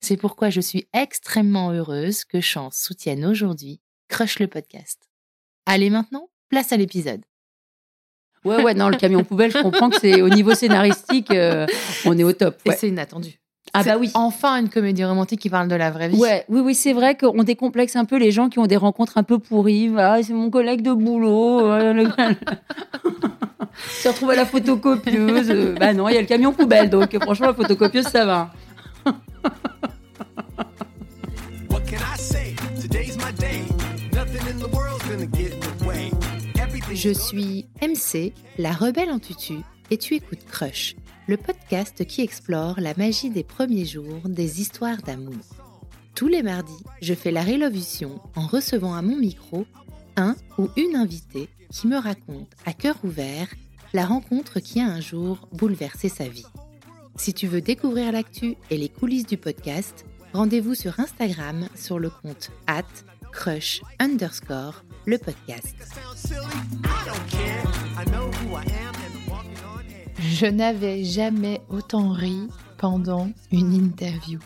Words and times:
C'est 0.00 0.16
pourquoi 0.16 0.48
je 0.50 0.60
suis 0.60 0.88
extrêmement 0.92 1.70
heureuse 1.72 2.24
que 2.24 2.40
Chance 2.40 2.76
soutienne 2.76 3.24
aujourd'hui 3.24 3.80
Crush 4.08 4.38
le 4.38 4.48
podcast. 4.48 4.98
Allez 5.66 5.90
maintenant, 5.90 6.30
place 6.48 6.72
à 6.72 6.76
l'épisode. 6.76 7.20
Ouais, 8.44 8.62
ouais, 8.62 8.72
non, 8.72 8.88
le 8.88 8.96
camion 8.96 9.22
poubelle, 9.22 9.52
je 9.52 9.58
comprends 9.60 9.90
que 9.90 10.00
c'est 10.00 10.22
au 10.22 10.30
niveau 10.30 10.54
scénaristique, 10.54 11.30
euh, 11.30 11.66
on 12.06 12.18
est 12.18 12.24
au 12.24 12.32
top. 12.32 12.58
Et 12.64 12.72
c'est 12.72 12.88
inattendu. 12.88 13.38
Ah 13.74 13.84
bah 13.84 13.98
oui. 14.00 14.10
Enfin 14.14 14.56
une 14.56 14.70
comédie 14.70 15.04
romantique 15.04 15.38
qui 15.40 15.50
parle 15.50 15.68
de 15.68 15.76
la 15.76 15.90
vraie 15.90 16.08
vie. 16.08 16.16
Ouais, 16.16 16.44
oui, 16.48 16.60
oui, 16.60 16.74
c'est 16.74 16.94
vrai 16.94 17.16
qu'on 17.16 17.44
décomplexe 17.44 17.94
un 17.94 18.06
peu 18.06 18.16
les 18.18 18.32
gens 18.32 18.48
qui 18.48 18.58
ont 18.58 18.66
des 18.66 18.78
rencontres 18.78 19.18
un 19.18 19.22
peu 19.22 19.38
pourries. 19.38 19.92
Ah, 19.96 20.18
c'est 20.22 20.32
mon 20.32 20.50
collègue 20.50 20.80
de 20.82 20.92
boulot. 20.92 21.60
Se 24.02 24.08
retrouve 24.08 24.30
à 24.30 24.36
la 24.36 24.46
photocopieuse. 24.46 25.76
bah 25.78 25.92
non, 25.92 26.08
il 26.08 26.14
y 26.14 26.18
a 26.18 26.20
le 26.22 26.26
camion 26.26 26.52
poubelle, 26.52 26.90
donc 26.90 27.16
franchement, 27.22 27.48
la 27.48 27.54
photocopieuse, 27.54 28.06
ça 28.06 28.24
va. 28.24 28.50
Je 36.92 37.10
suis 37.10 37.66
MC, 37.80 38.34
la 38.58 38.72
rebelle 38.72 39.10
en 39.10 39.18
tutu, 39.18 39.54
et 39.90 39.96
tu 39.96 40.14
écoutes 40.14 40.44
Crush, 40.44 40.96
le 41.28 41.36
podcast 41.38 42.04
qui 42.04 42.20
explore 42.20 42.78
la 42.78 42.94
magie 42.94 43.30
des 43.30 43.42
premiers 43.42 43.86
jours 43.86 44.20
des 44.26 44.60
histoires 44.60 45.00
d'amour. 45.00 45.34
Tous 46.14 46.28
les 46.28 46.42
mardis, 46.42 46.84
je 47.00 47.14
fais 47.14 47.30
la 47.30 47.42
révolution 47.42 48.20
en 48.36 48.46
recevant 48.46 48.94
à 48.94 49.00
mon 49.00 49.16
micro 49.16 49.64
un 50.16 50.36
ou 50.58 50.68
une 50.76 50.96
invitée 50.96 51.48
qui 51.72 51.86
me 51.86 51.96
raconte 51.96 52.52
à 52.66 52.74
cœur 52.74 52.96
ouvert 53.02 53.48
la 53.94 54.04
rencontre 54.04 54.60
qui 54.60 54.80
a 54.80 54.86
un 54.86 55.00
jour 55.00 55.48
bouleversé 55.52 56.10
sa 56.10 56.28
vie. 56.28 56.46
Si 57.16 57.32
tu 57.32 57.46
veux 57.46 57.62
découvrir 57.62 58.12
l'actu 58.12 58.56
et 58.70 58.76
les 58.76 58.88
coulisses 58.88 59.26
du 59.26 59.36
podcast, 59.36 60.04
rendez-vous 60.32 60.74
sur 60.74 60.98
Instagram 61.00 61.68
sur 61.74 61.98
le 61.98 62.10
compte 62.10 62.50
at 62.66 62.84
crush 63.32 63.82
underscore 63.98 64.84
le 65.06 65.18
podcast. 65.18 65.74
Je 70.18 70.46
n'avais 70.46 71.04
jamais 71.04 71.60
autant 71.68 72.10
ri 72.12 72.48
pendant 72.78 73.30
une 73.52 73.72
interview. 73.72 74.38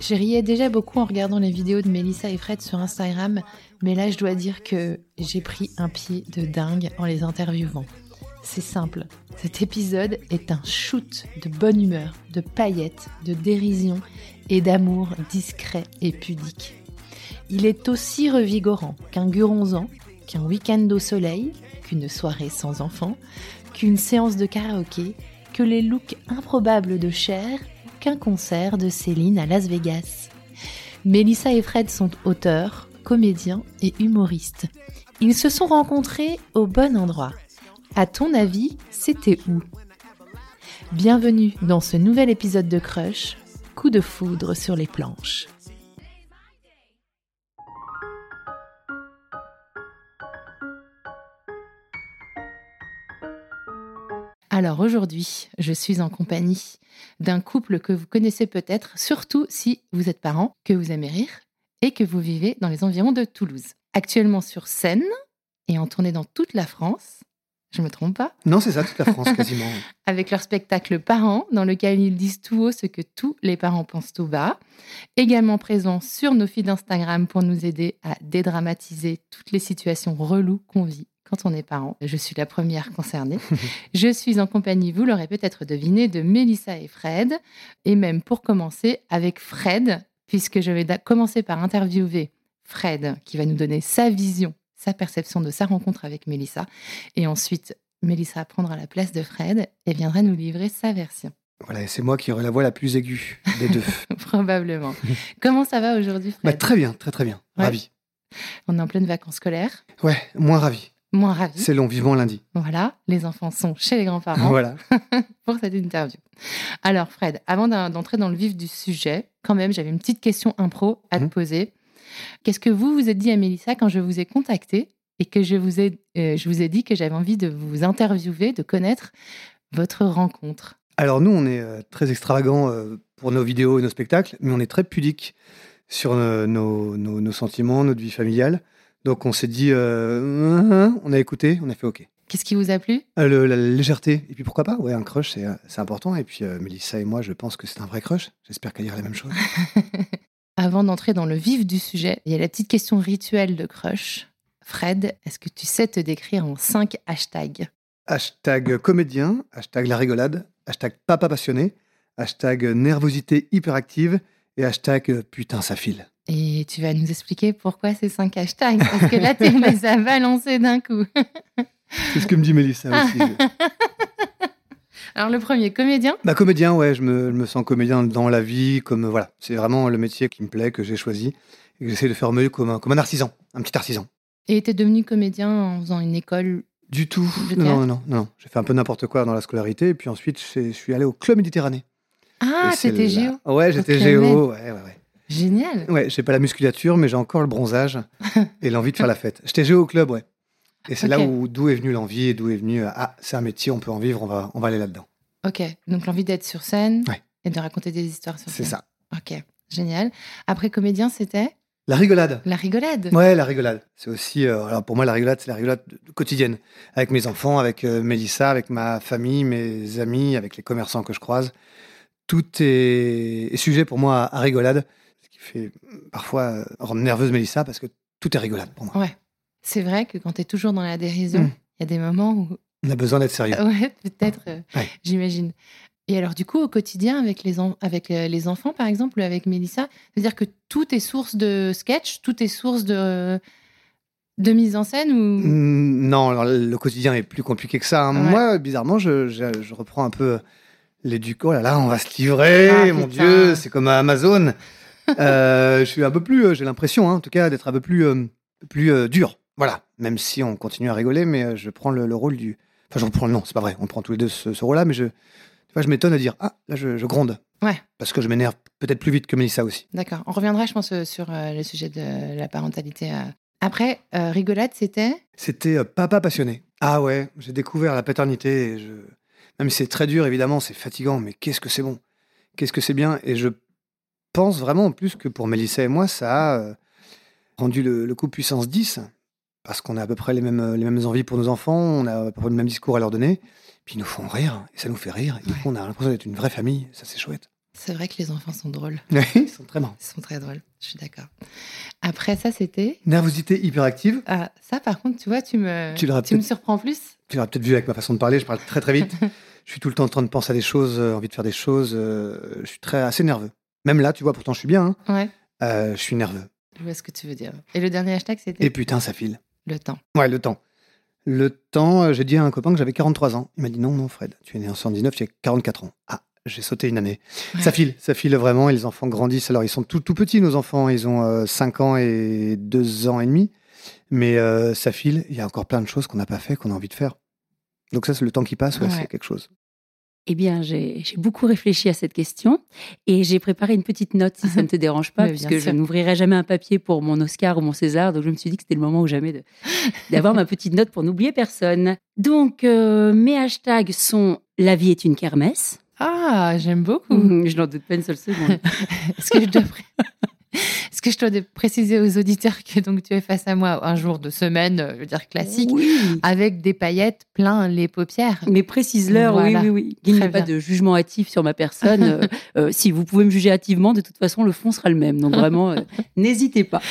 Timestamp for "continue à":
260.56-260.94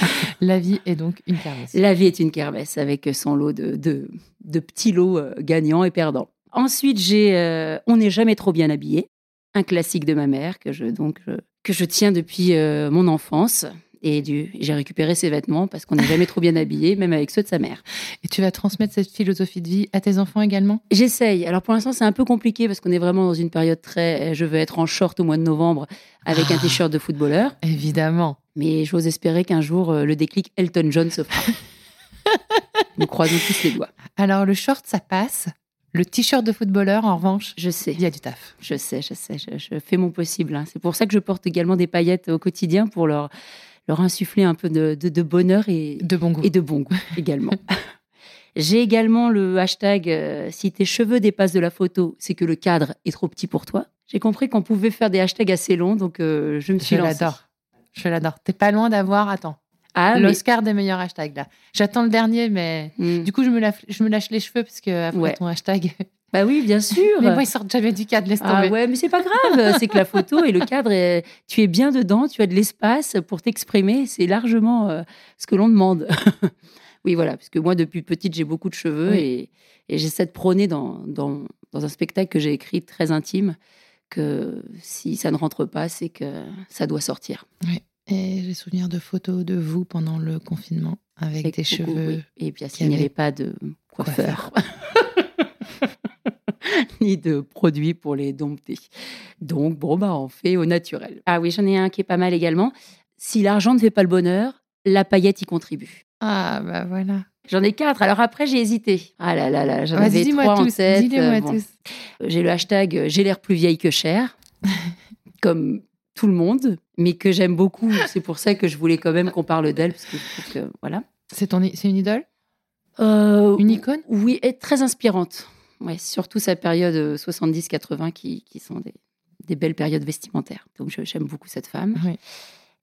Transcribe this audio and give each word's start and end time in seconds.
La 0.42 0.58
vie 0.60 0.80
est 0.86 0.96
donc 0.96 1.22
une 1.28 1.38
kermesse. 1.38 1.74
La 1.74 1.94
vie 1.94 2.06
est 2.06 2.20
une 2.20 2.32
kermesse 2.32 2.78
avec 2.78 3.10
son 3.13 3.36
lot 3.36 3.51
de, 3.54 3.75
de, 3.75 4.08
de 4.46 4.60
petits 4.60 4.92
lots 4.92 5.20
gagnants 5.39 5.84
et 5.84 5.92
perdants. 5.92 6.30
Ensuite, 6.51 6.98
j'ai 7.00 7.36
euh, 7.36 7.78
On 7.86 7.98
n'est 7.98 8.10
jamais 8.10 8.36
trop 8.36 8.54
bien 8.54 8.70
habillé, 8.70 9.08
un 9.54 9.63
classique 9.63 10.06
de 10.06 10.13
ma 10.13 10.25
mère 10.28 10.58
que 10.60 10.72
je, 10.72 10.86
donc, 10.86 11.20
que 11.63 11.74
je 11.74 11.86
tiens 11.86 12.12
depuis 12.12 12.54
euh, 12.56 12.89
mon 12.89 13.08
enfance. 13.08 13.66
Et 14.01 14.22
du- 14.22 14.50
j'ai 14.60 14.74
récupéré 14.74 15.13
ses 15.13 15.29
vêtements 15.29 15.68
parce 15.68 15.86
qu'on 15.86 15.96
n'est 15.96 16.06
jamais 16.06 16.25
trop 16.25 16.39
bien 16.39 16.56
habillé, 16.56 16.96
même 16.96 17.12
avec 17.12 17.32
ceux 17.32 17.44
de 17.44 17.48
sa 17.48 17.60
mère. 17.60 17.84
Et 18.24 18.27
tu 18.29 18.41
vas 18.41 18.50
transmettre 18.51 18.94
cette 18.94 19.10
philosophie 19.12 19.62
de 19.62 19.68
vie 19.68 19.89
à 19.91 20.00
tes 20.00 20.18
enfants 20.20 20.41
également? 20.41 20.82
J'essaye. 20.89 21.46
Alors 21.46 21.62
pour 21.62 21.74
l'instant, 21.74 21.91
c'est 21.91 22.06
un 22.06 22.13
peu 22.13 22.24
compliqué 22.24 22.68
parce 22.68 22.79
qu'on 22.79 22.91
est 22.91 22.98
vraiment 23.00 23.25
dans 23.25 23.34
une 23.34 23.50
période 23.50 23.82
très. 23.82 24.29
euh, 24.32 24.34
Je 24.34 24.46
veux 24.46 24.58
être 24.58 24.79
en 24.79 24.86
short 24.86 25.20
au 25.20 25.24
mois 25.25 25.36
de 25.38 25.44
novembre 25.44 25.86
avec 26.25 26.50
un 26.51 26.56
Ah. 26.58 26.62
t-shirt 26.62 26.91
de 26.91 26.98
footballeur. 27.00 27.56
Évidemment. 27.62 28.38
Mais 28.56 28.86
j'ose 28.86 29.06
espérer 29.08 29.44
qu'un 29.44 29.62
jour, 29.62 29.91
euh, 29.91 30.06
le 30.06 30.15
déclic 30.15 30.51
Elton 30.58 30.88
John 30.91 31.10
se 31.12 31.24
fera. 31.24 31.41
Nous 32.98 33.06
croisons 33.08 33.38
tous 33.48 33.63
les 33.63 33.72
doigts. 33.72 33.89
Alors 34.18 34.46
le 34.46 34.53
short, 34.53 34.86
ça 34.86 35.00
passe. 35.00 35.48
Le 35.94 36.06
t-shirt 36.06 36.44
de 36.46 36.51
footballeur, 36.51 37.06
en 37.06 37.15
revanche, 37.15 37.53
Je 37.58 37.70
sais. 37.72 37.94
il 37.94 38.01
y 38.01 38.06
a 38.06 38.12
du 38.12 38.20
taf. 38.20 38.56
Je 38.62 38.75
sais, 38.77 39.01
je 39.01 39.13
sais, 39.15 39.38
je, 39.39 39.58
je 39.58 39.79
fais 39.79 39.98
mon 39.98 40.12
possible. 40.12 40.56
hein. 40.56 40.65
C'est 40.72 40.77
pour 40.79 40.96
ça 40.96 41.08
que 41.08 41.13
je 41.13 41.20
porte 41.20 41.48
également 41.48 41.75
des 41.75 41.88
paillettes 41.88 42.29
au 42.29 42.38
quotidien 42.38 42.86
pour 42.86 43.08
leur, 43.08 43.29
leur 43.89 44.00
insuffler 44.01 44.43
un 44.43 44.53
peu 44.55 44.69
de, 44.69 44.96
de- 44.96 45.10
de 45.10 45.22
bonheur 45.24 45.67
et, 45.67 45.98
De 46.01 46.15
bon 46.15 46.31
goût. 46.31 46.41
et 46.43 46.50
de 46.51 46.62
bon 46.62 46.79
goût 46.81 46.96
également. 47.17 47.51
J'ai 48.55 48.81
également 48.81 49.29
le 49.29 49.58
hashtag 49.60 50.10
euh, 50.10 50.50
si 50.51 50.72
tes 50.72 50.86
cheveux 50.86 51.19
dépassent 51.19 51.53
de 51.53 51.60
la 51.60 51.69
photo, 51.72 52.15
c'est 52.19 52.36
que 52.36 52.46
le 52.46 52.55
cadre 52.55 52.93
est 53.05 53.12
trop 53.12 53.27
petit 53.27 53.48
pour 53.48 53.65
toi. 53.65 53.86
J'ai 54.08 54.19
compris 54.19 54.48
qu'on 54.50 54.62
pouvait 54.62 54.91
faire 54.91 55.10
des 55.10 55.19
hashtags 55.19 55.51
assez 55.51 55.75
longs, 55.75 55.96
donc 55.96 56.19
euh, 56.19 56.60
je 56.60 56.74
me 56.74 56.79
suis 56.79 56.96
Je 56.96 57.01
lancée. 57.01 57.13
l'adore. 57.19 57.43
Je 57.93 58.08
l'adore. 58.10 58.39
T'es 58.43 58.53
pas 58.53 58.72
loin 58.72 58.89
d'avoir, 58.89 59.27
attends, 59.29 59.58
Ah, 59.96 60.13
mais- 60.15 60.22
l'Oscar 60.22 60.62
des 60.62 60.74
meilleurs 60.74 61.00
hashtags 61.00 61.36
là. 61.36 61.48
J'attends 61.74 62.03
le 62.03 62.10
dernier, 62.10 62.50
mais 62.50 62.91
Hmm. 62.98 63.24
du 63.24 63.31
coup, 63.31 63.43
je 63.43 63.50
me, 63.50 63.60
lâche, 63.60 63.86
je 63.88 64.03
me 64.03 64.10
lâche 64.10 64.29
les 64.29 64.39
cheveux 64.39 64.63
parce 64.63 64.81
que 64.81 65.08
après 65.08 65.19
Ouais. 65.19 65.34
ton 65.34 65.46
hashtag. 65.48 65.93
Bah 66.34 66.46
oui, 66.46 66.62
bien 66.64 66.80
sûr. 66.82 67.04
mais 67.22 67.34
moi, 67.34 67.44
ils 67.44 67.48
sortent 67.48 67.72
jamais 67.72 67.92
du 67.92 68.06
cadre, 68.06 68.28
laisse 68.30 68.40
Ah 68.44 68.56
tomber. 68.62 68.70
ouais, 68.72 68.88
mais 68.88 68.96
c'est 68.96 69.10
pas 69.10 69.22
grave. 69.24 69.76
c'est 69.80 69.88
que 69.88 69.98
la 69.98 70.06
photo 70.06 70.44
et 70.44 70.52
le 70.52 70.60
cadre, 70.62 70.92
est- 70.92 71.24
tu 71.48 71.62
es 71.62 71.68
bien 71.68 71.92
dedans, 71.92 72.28
tu 72.28 72.42
as 72.42 72.48
de 72.48 72.54
l'espace 72.54 73.16
pour 73.28 73.42
t'exprimer. 73.42 74.06
C'est 74.06 74.28
largement 74.28 74.90
euh, 74.90 75.02
ce 75.38 75.48
que 75.48 75.56
l'on 75.56 75.70
demande. 75.70 76.08
oui, 77.06 77.16
voilà, 77.16 77.36
parce 77.38 77.50
que 77.50 77.60
moi, 77.60 77.76
depuis 77.76 78.02
petite, 78.02 78.34
j'ai 78.36 78.44
beaucoup 78.44 78.70
de 78.70 78.76
cheveux 78.76 79.12
Oui. 79.12 79.18
et, 79.18 79.50
et 79.90 79.98
j'essaie 79.98 80.26
de 80.26 80.32
prôner 80.32 80.68
dans, 80.68 81.00
dans, 81.08 81.44
dans 81.72 81.86
un 81.86 81.90
spectacle 81.90 82.30
que 82.30 82.40
j'ai 82.40 82.54
écrit 82.54 82.82
très 82.84 83.12
intime 83.12 83.56
que 84.10 84.64
si 84.82 85.16
ça 85.16 85.30
ne 85.32 85.36
rentre 85.38 85.66
pas, 85.66 85.88
c'est 85.90 86.10
que 86.10 86.44
ça 86.68 86.88
doit 86.88 87.02
sortir. 87.02 87.46
Et 88.08 88.42
j'ai 88.44 88.54
souvenir 88.56 88.90
de 88.90 88.98
photos 88.98 89.46
de 89.46 89.56
vous 89.56 89.86
pendant 89.86 90.18
le 90.18 90.40
confinement 90.40 90.98
avec, 91.16 91.46
Avec 91.46 91.56
des 91.58 91.62
beaucoup, 91.78 91.92
cheveux. 91.94 92.08
oui. 92.16 92.24
Et 92.38 92.52
puis, 92.52 92.66
qui 92.68 92.84
il 92.84 92.90
n'y 92.90 92.96
avait 92.96 93.10
pas 93.10 93.32
de 93.32 93.54
coiffeur. 93.92 94.52
Ni 97.01 97.18
de 97.18 97.42
produits 97.42 97.94
pour 97.94 98.16
les 98.16 98.34
dompter. 98.34 98.75
Donc, 99.42 99.78
bon, 99.78 99.98
bah, 99.98 100.13
on 100.16 100.28
fait 100.28 100.58
au 100.58 100.66
naturel. 100.66 101.22
Ah 101.25 101.39
oui, 101.39 101.51
j'en 101.51 101.66
ai 101.66 101.78
un 101.78 101.89
qui 101.89 102.01
est 102.01 102.06
pas 102.06 102.18
mal 102.18 102.34
également. 102.34 102.72
Si 103.18 103.42
l'argent 103.42 103.74
ne 103.74 103.80
fait 103.80 103.92
pas 103.92 104.04
le 104.04 104.10
bonheur, 104.10 104.63
la 104.86 105.04
paillette 105.06 105.42
y 105.42 105.46
contribue. 105.46 106.06
Ah, 106.22 106.62
bah 106.66 106.86
voilà. 106.86 107.25
J'en 107.50 107.63
ai 107.63 107.74
quatre. 107.74 108.01
Alors 108.01 108.20
après, 108.20 108.46
j'ai 108.48 108.60
hésité. 108.60 109.13
Ah 109.20 109.36
là 109.36 109.50
là 109.50 109.66
là, 109.66 109.86
j'en 109.86 109.96
Vas-y, 109.96 110.06
avais 110.08 110.24
dis-moi 110.24 110.44
trois 110.44 110.60
en 110.60 110.66
tous. 110.66 110.75
tête. 110.75 111.01
Dis-les-moi 111.04 111.38
Euh, 111.38 111.42
bon. 111.42 111.51
tous. 111.54 111.66
J'ai 112.28 112.44
le 112.44 112.50
hashtag 112.51 112.96
euh, 112.98 113.06
J'ai 113.10 113.24
l'air 113.24 113.39
plus 113.39 113.56
vieille 113.56 113.78
que 113.78 113.89
cher, 113.92 114.38
comme 115.42 115.82
tout 116.16 116.28
le 116.28 116.34
monde, 116.34 116.78
mais 116.98 117.13
que 117.13 117.32
j'aime 117.32 117.56
beaucoup. 117.56 117.92
C'est 118.08 118.20
pour 118.20 118.38
ça 118.39 118.56
que 118.56 118.68
je 118.68 118.78
voulais 118.78 118.98
quand 118.98 119.13
même 119.13 119.32
qu'on 119.32 119.44
parle 119.44 119.72
d'elle, 119.74 119.94
parce 119.94 120.06
que 120.54 120.70
voilà. 120.82 121.04
C'est 121.34 121.48
ton, 121.48 121.62
i- 121.63 121.75
c'est 121.75 121.89
une 121.89 121.96
idole? 121.98 122.24
Euh, 123.00 123.56
Une 123.58 123.70
icône? 123.72 124.01
Oui, 124.10 124.39
et 124.44 124.58
très 124.58 124.82
inspirante. 124.82 125.48
Ouais, 125.82 125.98
surtout 125.98 126.40
sa 126.40 126.56
période 126.56 126.96
euh, 126.96 127.16
70-80 127.18 128.12
qui, 128.12 128.44
qui 128.44 128.60
sont 128.60 128.80
des, 128.80 128.94
des 129.48 129.56
belles 129.56 129.76
périodes 129.76 130.04
vestimentaires. 130.04 130.68
Donc 130.78 130.90
j'aime 130.90 131.24
beaucoup 131.24 131.48
cette 131.48 131.68
femme. 131.68 131.96
Oui. 132.06 132.18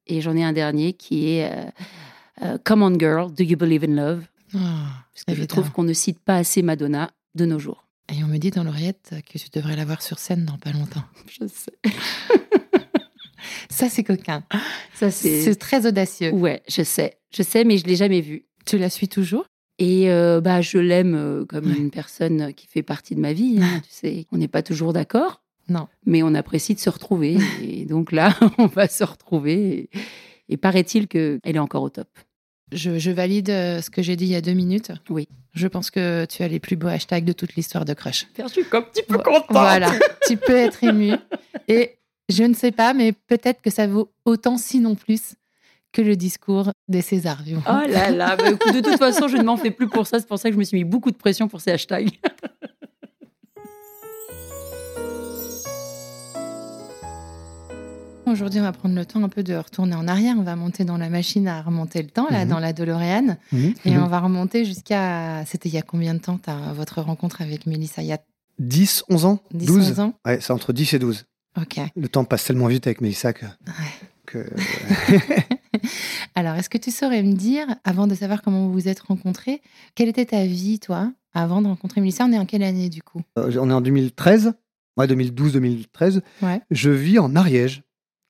Et 0.07 0.21
j'en 0.21 0.35
ai 0.35 0.43
un 0.43 0.53
dernier 0.53 0.93
qui 0.93 1.29
est 1.29 1.51
euh, 1.51 1.65
euh, 2.43 2.57
Come 2.63 2.81
on 2.81 2.97
Girl, 2.97 3.31
Do 3.33 3.43
You 3.43 3.57
Believe 3.57 3.83
in 3.83 3.93
Love? 3.95 4.23
Ah, 4.55 4.87
Parce 5.13 5.25
que 5.25 5.35
je 5.35 5.43
trouve 5.43 5.71
qu'on 5.71 5.83
ne 5.83 5.93
cite 5.93 6.19
pas 6.19 6.37
assez 6.37 6.61
Madonna 6.61 7.11
de 7.35 7.45
nos 7.45 7.59
jours. 7.59 7.85
Et 8.09 8.23
on 8.23 8.27
me 8.27 8.37
dit 8.37 8.51
dans 8.51 8.63
l'oreillette 8.63 9.15
que 9.29 9.37
tu 9.37 9.49
devrais 9.51 9.75
la 9.75 9.83
voir 9.83 10.01
sur 10.01 10.17
scène 10.17 10.45
dans 10.45 10.57
pas 10.57 10.71
longtemps. 10.71 11.03
Je 11.29 11.45
sais. 11.47 11.73
Ça, 13.69 13.89
c'est 13.89 14.03
coquin. 14.03 14.43
Ça, 14.95 15.11
C'est 15.11 15.41
c'est. 15.43 15.55
très 15.55 15.85
audacieux. 15.85 16.31
Ouais, 16.31 16.63
je 16.67 16.81
sais. 16.83 17.17
Je 17.31 17.43
sais, 17.43 17.63
mais 17.63 17.77
je 17.77 17.85
l'ai 17.85 17.95
jamais 17.95 18.21
vue. 18.21 18.45
Tu 18.65 18.77
la 18.77 18.89
suis 18.89 19.07
toujours? 19.07 19.45
Et 19.79 20.09
euh, 20.09 20.41
bah, 20.41 20.61
je 20.61 20.77
l'aime 20.79 21.15
euh, 21.15 21.45
comme 21.45 21.67
Ouais. 21.71 21.77
une 21.77 21.91
personne 21.91 22.53
qui 22.53 22.67
fait 22.67 22.81
partie 22.83 23.13
de 23.15 23.19
ma 23.19 23.33
vie. 23.33 23.59
hein, 23.61 23.81
tu 23.83 23.89
sais, 23.91 24.25
on 24.31 24.37
n'est 24.37 24.47
pas 24.47 24.63
toujours 24.63 24.93
d'accord. 24.93 25.41
Non. 25.69 25.87
Mais 26.05 26.23
on 26.23 26.33
apprécie 26.33 26.73
de 26.75 26.79
se 26.79 26.89
retrouver. 26.89 27.37
et 27.61 27.85
donc 27.85 28.11
là, 28.11 28.35
on 28.57 28.67
va 28.67 28.87
se 28.87 29.03
retrouver. 29.03 29.77
Et, 29.77 29.89
et 30.49 30.57
paraît-il 30.57 31.07
qu'elle 31.07 31.39
est 31.43 31.59
encore 31.59 31.83
au 31.83 31.89
top. 31.89 32.07
je, 32.71 32.97
je 32.97 33.11
valide 33.11 33.49
euh, 33.49 33.81
ce 33.81 33.89
que 33.89 34.01
j'ai 34.01 34.15
dit 34.15 34.25
il 34.25 34.31
y 34.31 34.35
a 34.35 34.41
deux 34.41 34.53
minutes. 34.53 34.91
Oui. 35.09 35.27
Je 35.53 35.67
pense 35.67 35.89
que 35.91 36.25
tu 36.25 36.43
as 36.43 36.47
les 36.47 36.59
plus 36.59 36.75
beaux 36.75 36.87
hashtags 36.87 37.25
de 37.25 37.33
toute 37.33 37.55
l'histoire 37.55 37.83
de 37.83 37.93
Crush. 37.93 38.27
Je 38.37 38.47
suis 38.47 38.63
comme 38.65 38.83
un 38.83 38.87
petit 38.87 39.03
peu 39.03 39.17
Voilà, 39.49 39.91
tu 40.27 40.37
peux 40.37 40.55
être 40.55 40.83
ému. 40.83 41.13
Et 41.67 41.95
je 42.29 42.43
ne 42.43 42.53
sais 42.53 42.71
pas, 42.71 42.93
mais 42.93 43.11
peut-être 43.11 43.61
que 43.61 43.69
ça 43.71 43.87
vaut 43.87 44.09
autant, 44.25 44.57
sinon 44.57 44.93
plus, 44.95 45.33
que 45.97 46.01
le 46.03 46.15
discours 46.15 46.71
des 46.87 47.01
Césars. 47.01 47.41
Oh 47.67 47.71
là 47.89 48.11
là, 48.11 48.35
bah, 48.37 48.51
écoute, 48.51 48.71
de 48.73 48.81
toute 48.81 48.97
façon, 48.99 49.27
je 49.27 49.35
ne 49.37 49.43
m'en 49.43 49.57
fais 49.57 49.71
plus 49.71 49.87
pour 49.87 50.05
ça. 50.05 50.19
C'est 50.19 50.27
pour 50.27 50.37
ça 50.37 50.49
que 50.49 50.53
je 50.53 50.59
me 50.59 50.63
suis 50.63 50.77
mis 50.77 50.83
beaucoup 50.83 51.09
de 51.09 51.17
pression 51.17 51.47
pour 51.47 51.59
ces 51.59 51.71
hashtags. 51.71 52.11
Aujourd'hui, 58.25 58.59
on 58.59 58.63
va 58.63 58.73
prendre 58.73 58.93
le 58.93 59.05
temps 59.05 59.23
un 59.23 59.29
peu 59.29 59.41
de 59.41 59.55
retourner 59.55 59.95
en 59.95 60.05
arrière. 60.07 60.35
On 60.37 60.43
va 60.43 60.57
monter 60.57 60.83
dans 60.83 60.97
la 60.97 61.07
machine 61.09 61.47
à 61.47 61.61
remonter 61.61 62.01
le 62.01 62.09
temps, 62.09 62.27
là, 62.29 62.43
Mhm. 62.43 62.49
dans 62.51 62.59
la 62.59 62.73
DeLorean. 62.73 63.37
Et 63.85 63.97
on 63.97 64.07
va 64.07 64.19
remonter 64.19 64.65
jusqu'à. 64.65 65.45
C'était 65.45 65.69
il 65.69 65.75
y 65.75 65.77
a 65.77 65.81
combien 65.81 66.13
de 66.13 66.19
temps, 66.19 66.37
ta, 66.37 66.73
votre 66.73 67.01
rencontre 67.01 67.41
avec 67.41 67.65
Mélissa? 67.65 68.01
Il 68.01 68.09
y 68.09 68.13
a 68.13 68.19
10, 68.59 69.03
11 69.09 69.23
ans? 69.25 69.39
10, 69.53 69.65
12 69.67 69.77
11 69.91 69.99
ans 70.01 70.13
Ouais, 70.25 70.39
c'est 70.41 70.51
entre 70.51 70.73
10 70.73 70.93
et 70.93 70.99
12. 70.99 71.25
Ok. 71.59 71.79
Le 71.95 72.09
temps 72.09 72.25
passe 72.25 72.43
tellement 72.43 72.67
vite 72.67 72.85
avec 72.85 72.99
Mélissa 72.99 73.31
que. 73.31 73.45
que- 74.25 74.45
Alors, 76.35 76.55
est-ce 76.55 76.69
que 76.69 76.77
tu 76.77 76.91
saurais 76.91 77.23
me 77.23 77.33
dire, 77.33 77.67
avant 77.83 78.07
de 78.07 78.15
savoir 78.15 78.41
comment 78.41 78.67
vous 78.67 78.73
vous 78.73 78.87
êtes 78.87 78.99
rencontrés, 78.99 79.61
quelle 79.95 80.09
était 80.09 80.25
ta 80.25 80.45
vie, 80.45 80.79
toi, 80.79 81.11
avant 81.33 81.61
de 81.61 81.67
rencontrer 81.67 82.01
Mélissa? 82.01 82.25
On 82.25 82.31
est 82.31 82.37
en 82.37 82.45
quelle 82.45 82.63
année, 82.63 82.89
du 82.89 83.01
coup? 83.01 83.21
Euh, 83.37 83.51
on 83.59 83.69
est 83.69 83.73
en 83.73 83.81
2013, 83.81 84.53
ouais, 84.97 85.07
2012-2013. 85.07 86.21
Ouais. 86.41 86.61
Je 86.71 86.89
vis 86.89 87.19
en 87.19 87.35
Ariège 87.35 87.83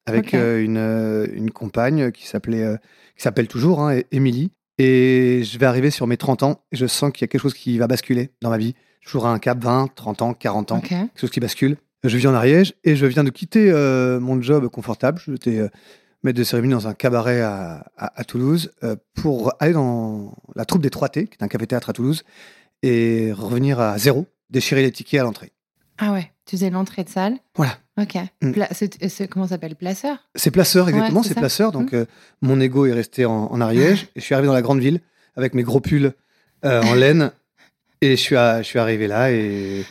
avec 0.06 0.34
euh, 0.34 0.64
une, 0.64 0.78
euh, 0.78 1.28
une 1.34 1.52
compagne 1.52 2.12
qui 2.12 2.28
s'appelait, 2.28 2.78
qui 3.16 3.24
s'appelle 3.24 3.48
toujours 3.48 3.82
hein, 3.82 4.00
Émilie. 4.12 4.52
Et 4.78 5.42
je 5.44 5.58
vais 5.58 5.66
arriver 5.66 5.90
sur 5.90 6.06
mes 6.06 6.18
30 6.18 6.44
ans 6.44 6.62
et 6.72 6.76
je 6.76 6.86
sens 6.86 7.12
qu'il 7.12 7.22
y 7.22 7.26
a 7.26 7.28
quelque 7.28 7.42
chose 7.42 7.56
qui 7.56 7.78
va 7.78 7.88
basculer 7.88 8.30
dans 8.42 8.50
ma 8.50 8.58
vie. 8.58 8.76
Toujours 9.04 9.26
à 9.26 9.34
un 9.34 9.40
cap 9.40 9.64
20, 9.64 9.90
30 9.96 10.22
ans, 10.22 10.34
40 10.34 10.72
ans, 10.72 10.82
quelque 10.82 11.20
chose 11.20 11.32
qui 11.32 11.40
bascule. 11.40 11.78
Je 12.04 12.18
vis 12.18 12.28
en 12.28 12.34
Ariège 12.34 12.74
et 12.84 12.96
je 12.96 13.06
viens 13.06 13.24
de 13.24 13.30
quitter 13.30 13.72
euh, 13.72 14.20
mon 14.20 14.42
job 14.42 14.68
confortable. 14.68 15.20
J'étais 15.26 15.58
euh, 15.58 15.70
maître 16.24 16.38
de 16.38 16.44
cérémonie 16.44 16.74
dans 16.74 16.88
un 16.88 16.94
cabaret 16.94 17.42
à, 17.42 17.86
à- 17.98 18.20
à 18.20 18.24
Toulouse 18.24 18.72
euh, 18.84 18.96
pour 19.16 19.54
aller 19.60 19.74
dans 19.74 20.34
la 20.56 20.66
troupe 20.66 20.82
des 20.82 20.90
3T, 20.90 21.28
qui 21.28 21.38
est 21.40 21.44
un 21.44 21.48
café-théâtre 21.48 21.90
à 21.90 21.94
Toulouse, 21.94 22.24
et 22.84 23.32
revenir 23.32 23.80
à 23.80 23.98
zéro, 23.98 24.26
déchirer 24.50 24.82
les 24.82 24.92
tickets 24.92 25.20
à 25.20 25.24
l'entrée. 25.24 25.52
Ah 26.00 26.14
ouais, 26.14 26.32
tu 26.46 26.56
faisais 26.56 26.70
l'entrée 26.70 27.04
de 27.04 27.10
salle? 27.10 27.38
Voilà. 27.56 27.78
Ok. 28.00 28.16
Mm. 28.42 28.52
Pla- 28.52 28.70
comment 29.30 29.46
ça 29.46 29.56
s'appelle? 29.56 29.76
Placeur? 29.76 30.18
C'est 30.36 30.52
placeur, 30.52 30.90
exactement, 30.90 31.22
Ouais, 31.22 31.28
c'est 31.28 31.34
placeur. 31.34 31.72
Donc, 31.72 31.94
euh, 31.94 32.06
mon 32.42 32.60
ego 32.60 32.86
est 32.86 32.94
resté 32.94 33.26
en, 33.26 33.46
en 33.46 33.62
Ariège. 33.62 34.04
et 34.16 34.20
je 34.20 34.26
suis 34.26 34.36
arrivé 34.36 34.48
dans 34.48 34.54
la 34.54 34.62
grande 34.62 34.80
ville 34.80 35.02
avec 35.36 35.56
mes 35.56 35.64
gros 35.64 35.80
pulls 35.80 36.14
euh, 36.66 36.84
en 36.84 36.94
laine. 36.94 37.32
Et 38.02 38.12
je 38.12 38.22
suis, 38.22 38.36
à- 38.36 38.62
je 38.62 38.68
suis 38.68 38.78
arrivé 38.78 39.08
là 39.08 39.32
et, 39.32 39.84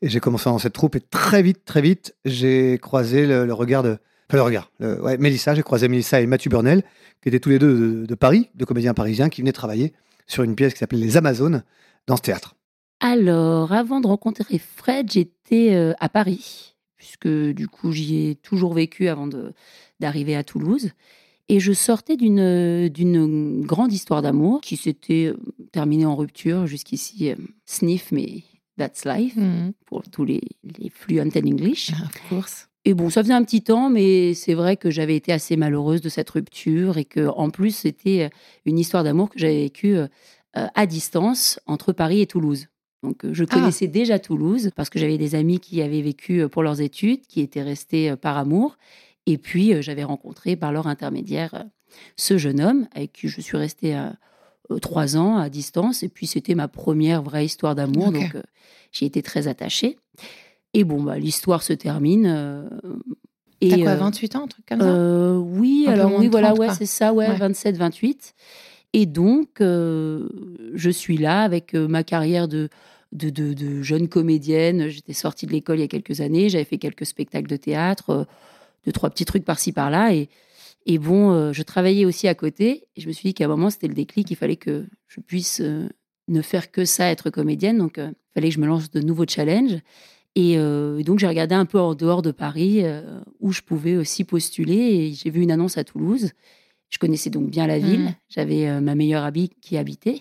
et 0.00 0.08
j'ai 0.08 0.20
commencé 0.20 0.44
dans 0.46 0.58
cette 0.58 0.72
troupe. 0.72 0.96
Et 0.96 1.00
très 1.00 1.42
vite, 1.42 1.66
très 1.66 1.82
vite, 1.82 2.14
j'ai 2.24 2.78
croisé 2.80 3.26
le, 3.26 3.44
le 3.44 3.52
regard 3.52 3.82
de. 3.82 3.98
Enfin, 4.28 4.36
le 4.38 4.42
regard. 4.42 4.70
le- 4.80 5.00
ouais, 5.02 5.18
Mélissa, 5.18 5.54
j'ai 5.54 5.62
croisé 5.62 5.88
Mélissa 5.88 6.20
et 6.20 6.26
Mathieu 6.26 6.50
Burnel, 6.50 6.82
qui 7.22 7.28
étaient 7.28 7.40
tous 7.40 7.50
les 7.50 7.58
deux 7.58 8.00
de, 8.02 8.06
de 8.06 8.14
Paris, 8.14 8.48
deux 8.54 8.64
comédiens 8.66 8.94
parisiens 8.94 9.28
qui 9.28 9.40
venaient 9.40 9.52
travailler 9.52 9.92
sur 10.26 10.42
une 10.42 10.54
pièce 10.56 10.72
qui 10.72 10.80
s'appelait 10.80 10.98
Les 10.98 11.16
Amazones 11.16 11.62
dans 12.06 12.16
ce 12.16 12.22
théâtre. 12.22 12.54
Alors, 13.00 13.72
avant 13.72 14.00
de 14.00 14.06
rencontrer 14.06 14.58
Fred, 14.58 15.10
j'étais 15.12 15.74
euh, 15.74 15.92
à 16.00 16.08
Paris, 16.08 16.74
puisque 16.96 17.28
du 17.28 17.68
coup, 17.68 17.92
j'y 17.92 18.28
ai 18.28 18.34
toujours 18.36 18.74
vécu 18.74 19.08
avant 19.08 19.28
d'arriver 20.00 20.34
à 20.34 20.42
Toulouse. 20.44 20.90
Et 21.48 21.60
je 21.60 21.72
sortais 21.72 22.16
d'une 22.16 22.88
d'une 22.88 23.64
grande 23.64 23.92
histoire 23.92 24.20
d'amour 24.22 24.60
qui 24.62 24.76
s'était 24.76 25.26
euh, 25.26 25.36
terminée 25.70 26.06
en 26.06 26.16
rupture 26.16 26.66
jusqu'ici. 26.66 27.30
euh, 27.30 27.36
sniff, 27.66 28.10
mais 28.10 28.42
that's 28.78 29.04
life, 29.04 29.36
Mhm. 29.36 29.72
pour 29.86 30.02
tous 30.10 30.24
les, 30.24 30.40
les 30.78 30.90
fluent 30.90 31.20
in 31.20 31.28
English. 31.36 31.92
Ah, 31.94 32.06
Of 32.06 32.28
course. 32.28 32.68
Et 32.88 32.94
bon, 32.94 33.10
ça 33.10 33.20
faisait 33.24 33.34
un 33.34 33.42
petit 33.42 33.62
temps, 33.62 33.90
mais 33.90 34.32
c'est 34.34 34.54
vrai 34.54 34.76
que 34.76 34.90
j'avais 34.90 35.16
été 35.16 35.32
assez 35.32 35.56
malheureuse 35.56 36.00
de 36.00 36.08
cette 36.08 36.30
rupture 36.30 36.98
et 36.98 37.04
que, 37.04 37.26
en 37.26 37.50
plus, 37.50 37.72
c'était 37.72 38.22
euh, 38.22 38.28
une 38.64 38.78
histoire 38.78 39.02
d'amour 39.02 39.28
que 39.28 39.40
j'avais 39.40 39.62
vécue 39.62 39.96
euh, 39.96 40.06
euh, 40.56 40.68
à 40.72 40.86
distance 40.86 41.58
entre 41.66 41.92
Paris 41.92 42.20
et 42.20 42.28
Toulouse. 42.28 42.68
Donc, 43.02 43.26
je 43.32 43.42
Ah. 43.42 43.54
connaissais 43.54 43.88
déjà 43.88 44.20
Toulouse 44.20 44.70
parce 44.76 44.88
que 44.88 45.00
j'avais 45.00 45.18
des 45.18 45.34
amis 45.34 45.58
qui 45.58 45.76
y 45.76 45.82
avaient 45.82 46.00
vécu 46.00 46.48
pour 46.48 46.62
leurs 46.62 46.80
études, 46.80 47.26
qui 47.26 47.40
étaient 47.40 47.64
restés 47.64 48.14
par 48.14 48.36
amour. 48.38 48.78
Et 49.26 49.36
puis, 49.36 49.82
j'avais 49.82 50.04
rencontré 50.04 50.54
par 50.54 50.70
leur 50.70 50.86
intermédiaire 50.86 51.64
ce 52.16 52.38
jeune 52.38 52.60
homme 52.60 52.86
avec 52.94 53.12
qui 53.12 53.26
je 53.26 53.40
suis 53.40 53.56
restée 53.56 54.00
trois 54.80 55.16
ans 55.16 55.36
à 55.38 55.50
distance. 55.50 56.04
Et 56.04 56.08
puis, 56.08 56.28
c'était 56.28 56.54
ma 56.54 56.68
première 56.68 57.22
vraie 57.22 57.44
histoire 57.44 57.74
d'amour. 57.74 58.12
Donc, 58.12 58.36
j'ai 58.92 59.06
été 59.06 59.22
très 59.22 59.48
attachée. 59.48 59.98
Et 60.78 60.84
bon, 60.84 61.02
bah, 61.02 61.18
l'histoire 61.18 61.62
se 61.62 61.72
termine. 61.72 62.26
euh, 62.26 62.68
et, 63.62 63.70
T'as 63.70 63.78
quoi, 63.78 63.92
euh, 63.92 63.96
28 63.96 64.36
ans, 64.36 64.44
un 64.44 64.46
truc 64.46 64.66
comme 64.66 64.80
ça? 64.80 64.86
euh, 64.86 65.36
oui, 65.36 65.86
Un 65.88 65.92
alors 65.92 66.12
oui, 66.18 66.28
voilà, 66.28 66.48
30, 66.48 66.58
ouais, 66.58 66.68
c'est 66.74 66.84
ça, 66.86 67.14
ouais, 67.14 67.28
Ouais. 67.28 67.36
27, 67.36 67.76
28. 67.78 68.34
Et 68.92 69.06
donc, 69.06 69.60
euh, 69.62 70.28
je 70.74 70.90
suis 70.90 71.16
là 71.16 71.40
avec 71.42 71.74
euh, 71.74 71.88
ma 71.88 72.04
carrière 72.04 72.46
de, 72.46 72.68
de, 73.12 73.30
de, 73.30 73.54
de 73.54 73.80
jeune 73.80 74.08
comédienne. 74.08 74.88
J'étais 74.88 75.14
sortie 75.14 75.46
de 75.46 75.52
l'école 75.52 75.78
il 75.78 75.80
y 75.80 75.84
a 75.84 75.88
quelques 75.88 76.20
années, 76.20 76.50
j'avais 76.50 76.64
fait 76.64 76.78
quelques 76.78 77.06
spectacles 77.06 77.48
de 77.48 77.56
théâtre, 77.56 78.10
euh, 78.10 78.24
deux, 78.84 78.92
trois 78.92 79.08
petits 79.08 79.24
trucs 79.24 79.44
par-ci, 79.46 79.72
par-là. 79.72 80.14
Et, 80.14 80.28
et 80.84 80.98
bon, 80.98 81.32
euh, 81.32 81.52
je 81.54 81.62
travaillais 81.62 82.04
aussi 82.04 82.28
à 82.28 82.34
côté. 82.34 82.84
Et 82.96 83.00
je 83.00 83.08
me 83.08 83.12
suis 83.12 83.30
dit 83.30 83.34
qu'à 83.34 83.46
un 83.46 83.48
moment, 83.48 83.70
c'était 83.70 83.88
le 83.88 83.94
déclic, 83.94 84.30
il 84.30 84.36
fallait 84.36 84.56
que 84.56 84.84
je 85.08 85.20
puisse 85.20 85.60
euh, 85.62 85.88
ne 86.28 86.42
faire 86.42 86.70
que 86.70 86.84
ça, 86.84 87.10
être 87.10 87.30
comédienne. 87.30 87.78
Donc, 87.78 87.96
euh, 87.96 88.10
il 88.10 88.34
fallait 88.34 88.48
que 88.50 88.54
je 88.54 88.60
me 88.60 88.66
lance 88.66 88.90
de 88.90 89.00
nouveaux 89.00 89.26
challenges. 89.26 89.78
Et 90.38 90.58
euh, 90.58 91.02
donc, 91.02 91.18
j'ai 91.18 91.26
regardé 91.26 91.54
un 91.54 91.64
peu 91.64 91.80
en 91.80 91.94
dehors 91.94 92.20
de 92.22 92.30
Paris 92.30 92.80
euh, 92.84 93.20
où 93.40 93.52
je 93.52 93.62
pouvais 93.62 93.96
aussi 93.96 94.22
postuler. 94.22 94.74
Et 94.76 95.12
j'ai 95.14 95.30
vu 95.30 95.40
une 95.42 95.50
annonce 95.50 95.78
à 95.78 95.82
Toulouse. 95.84 96.30
Je 96.90 96.98
connaissais 96.98 97.30
donc 97.30 97.48
bien 97.50 97.66
la 97.66 97.78
ville. 97.78 98.00
Mhm. 98.02 98.14
J'avais 98.28 98.68
euh, 98.68 98.80
ma 98.80 98.94
meilleure 98.94 99.24
amie 99.24 99.50
qui 99.62 99.76
habitait 99.78 100.20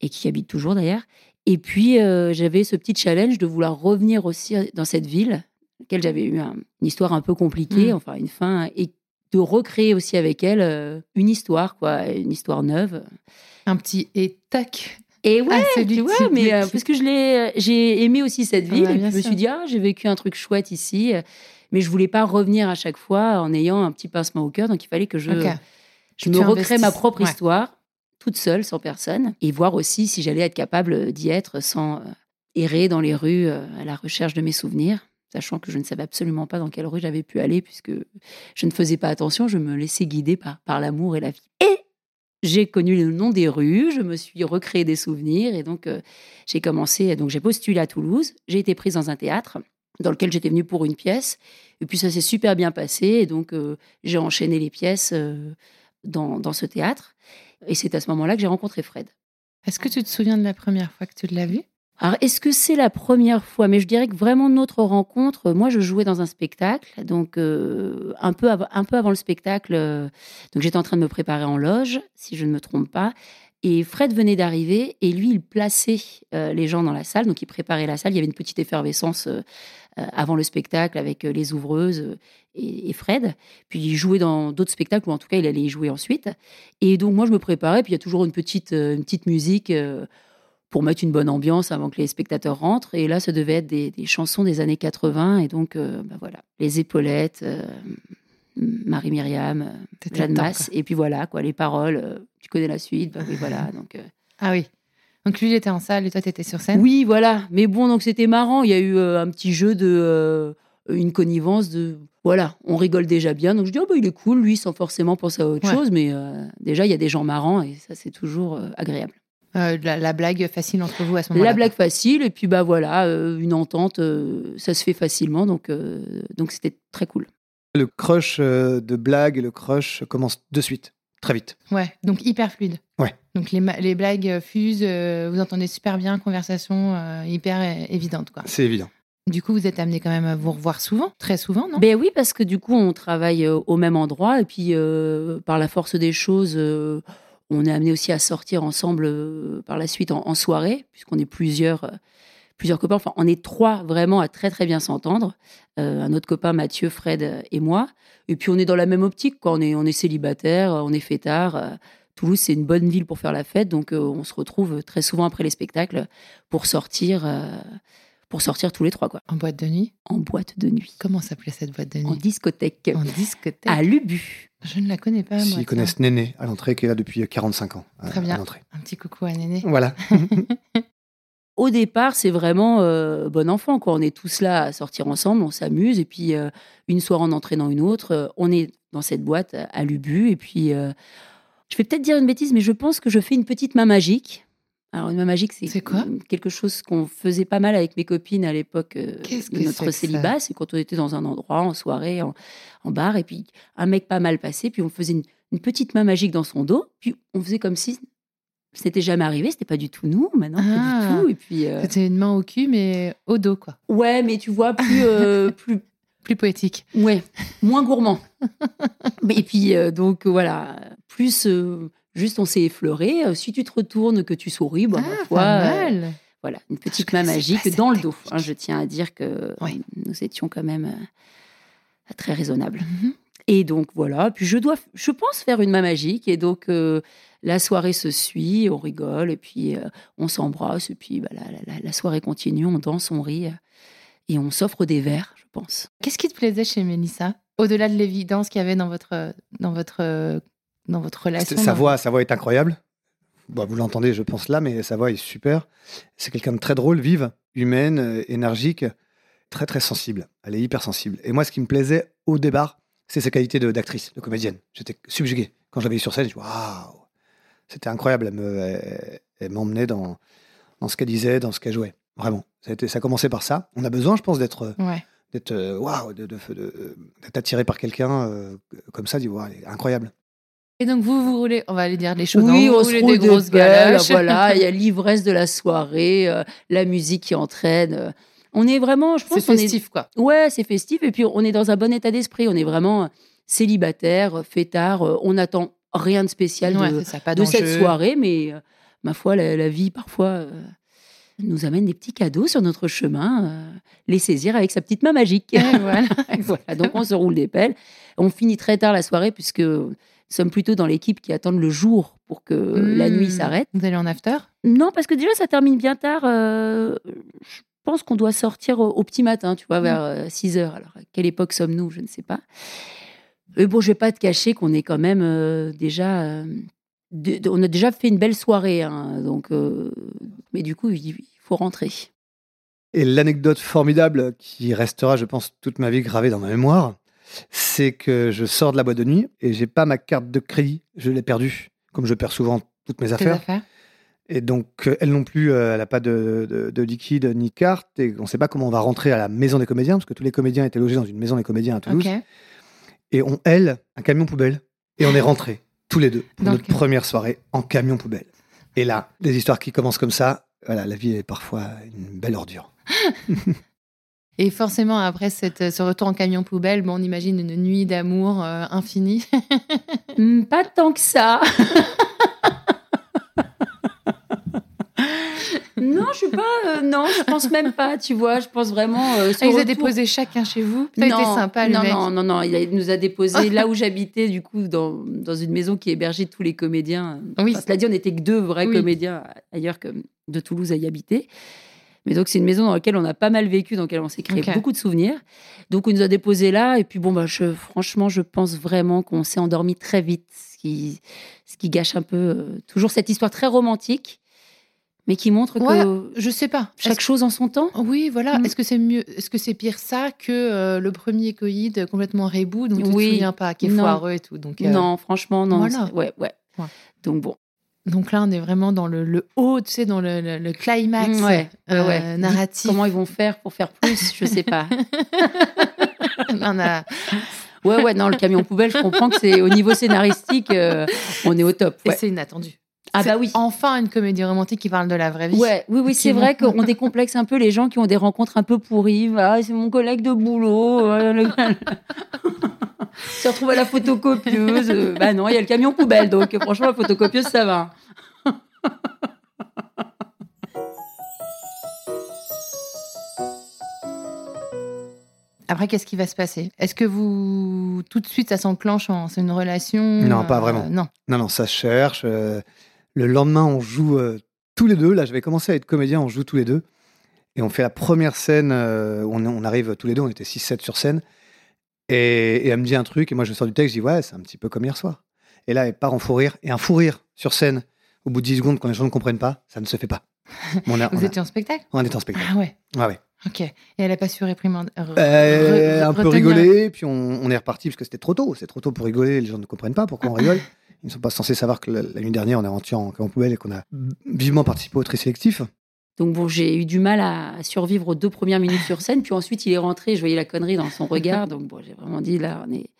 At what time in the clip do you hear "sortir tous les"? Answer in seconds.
168.42-168.90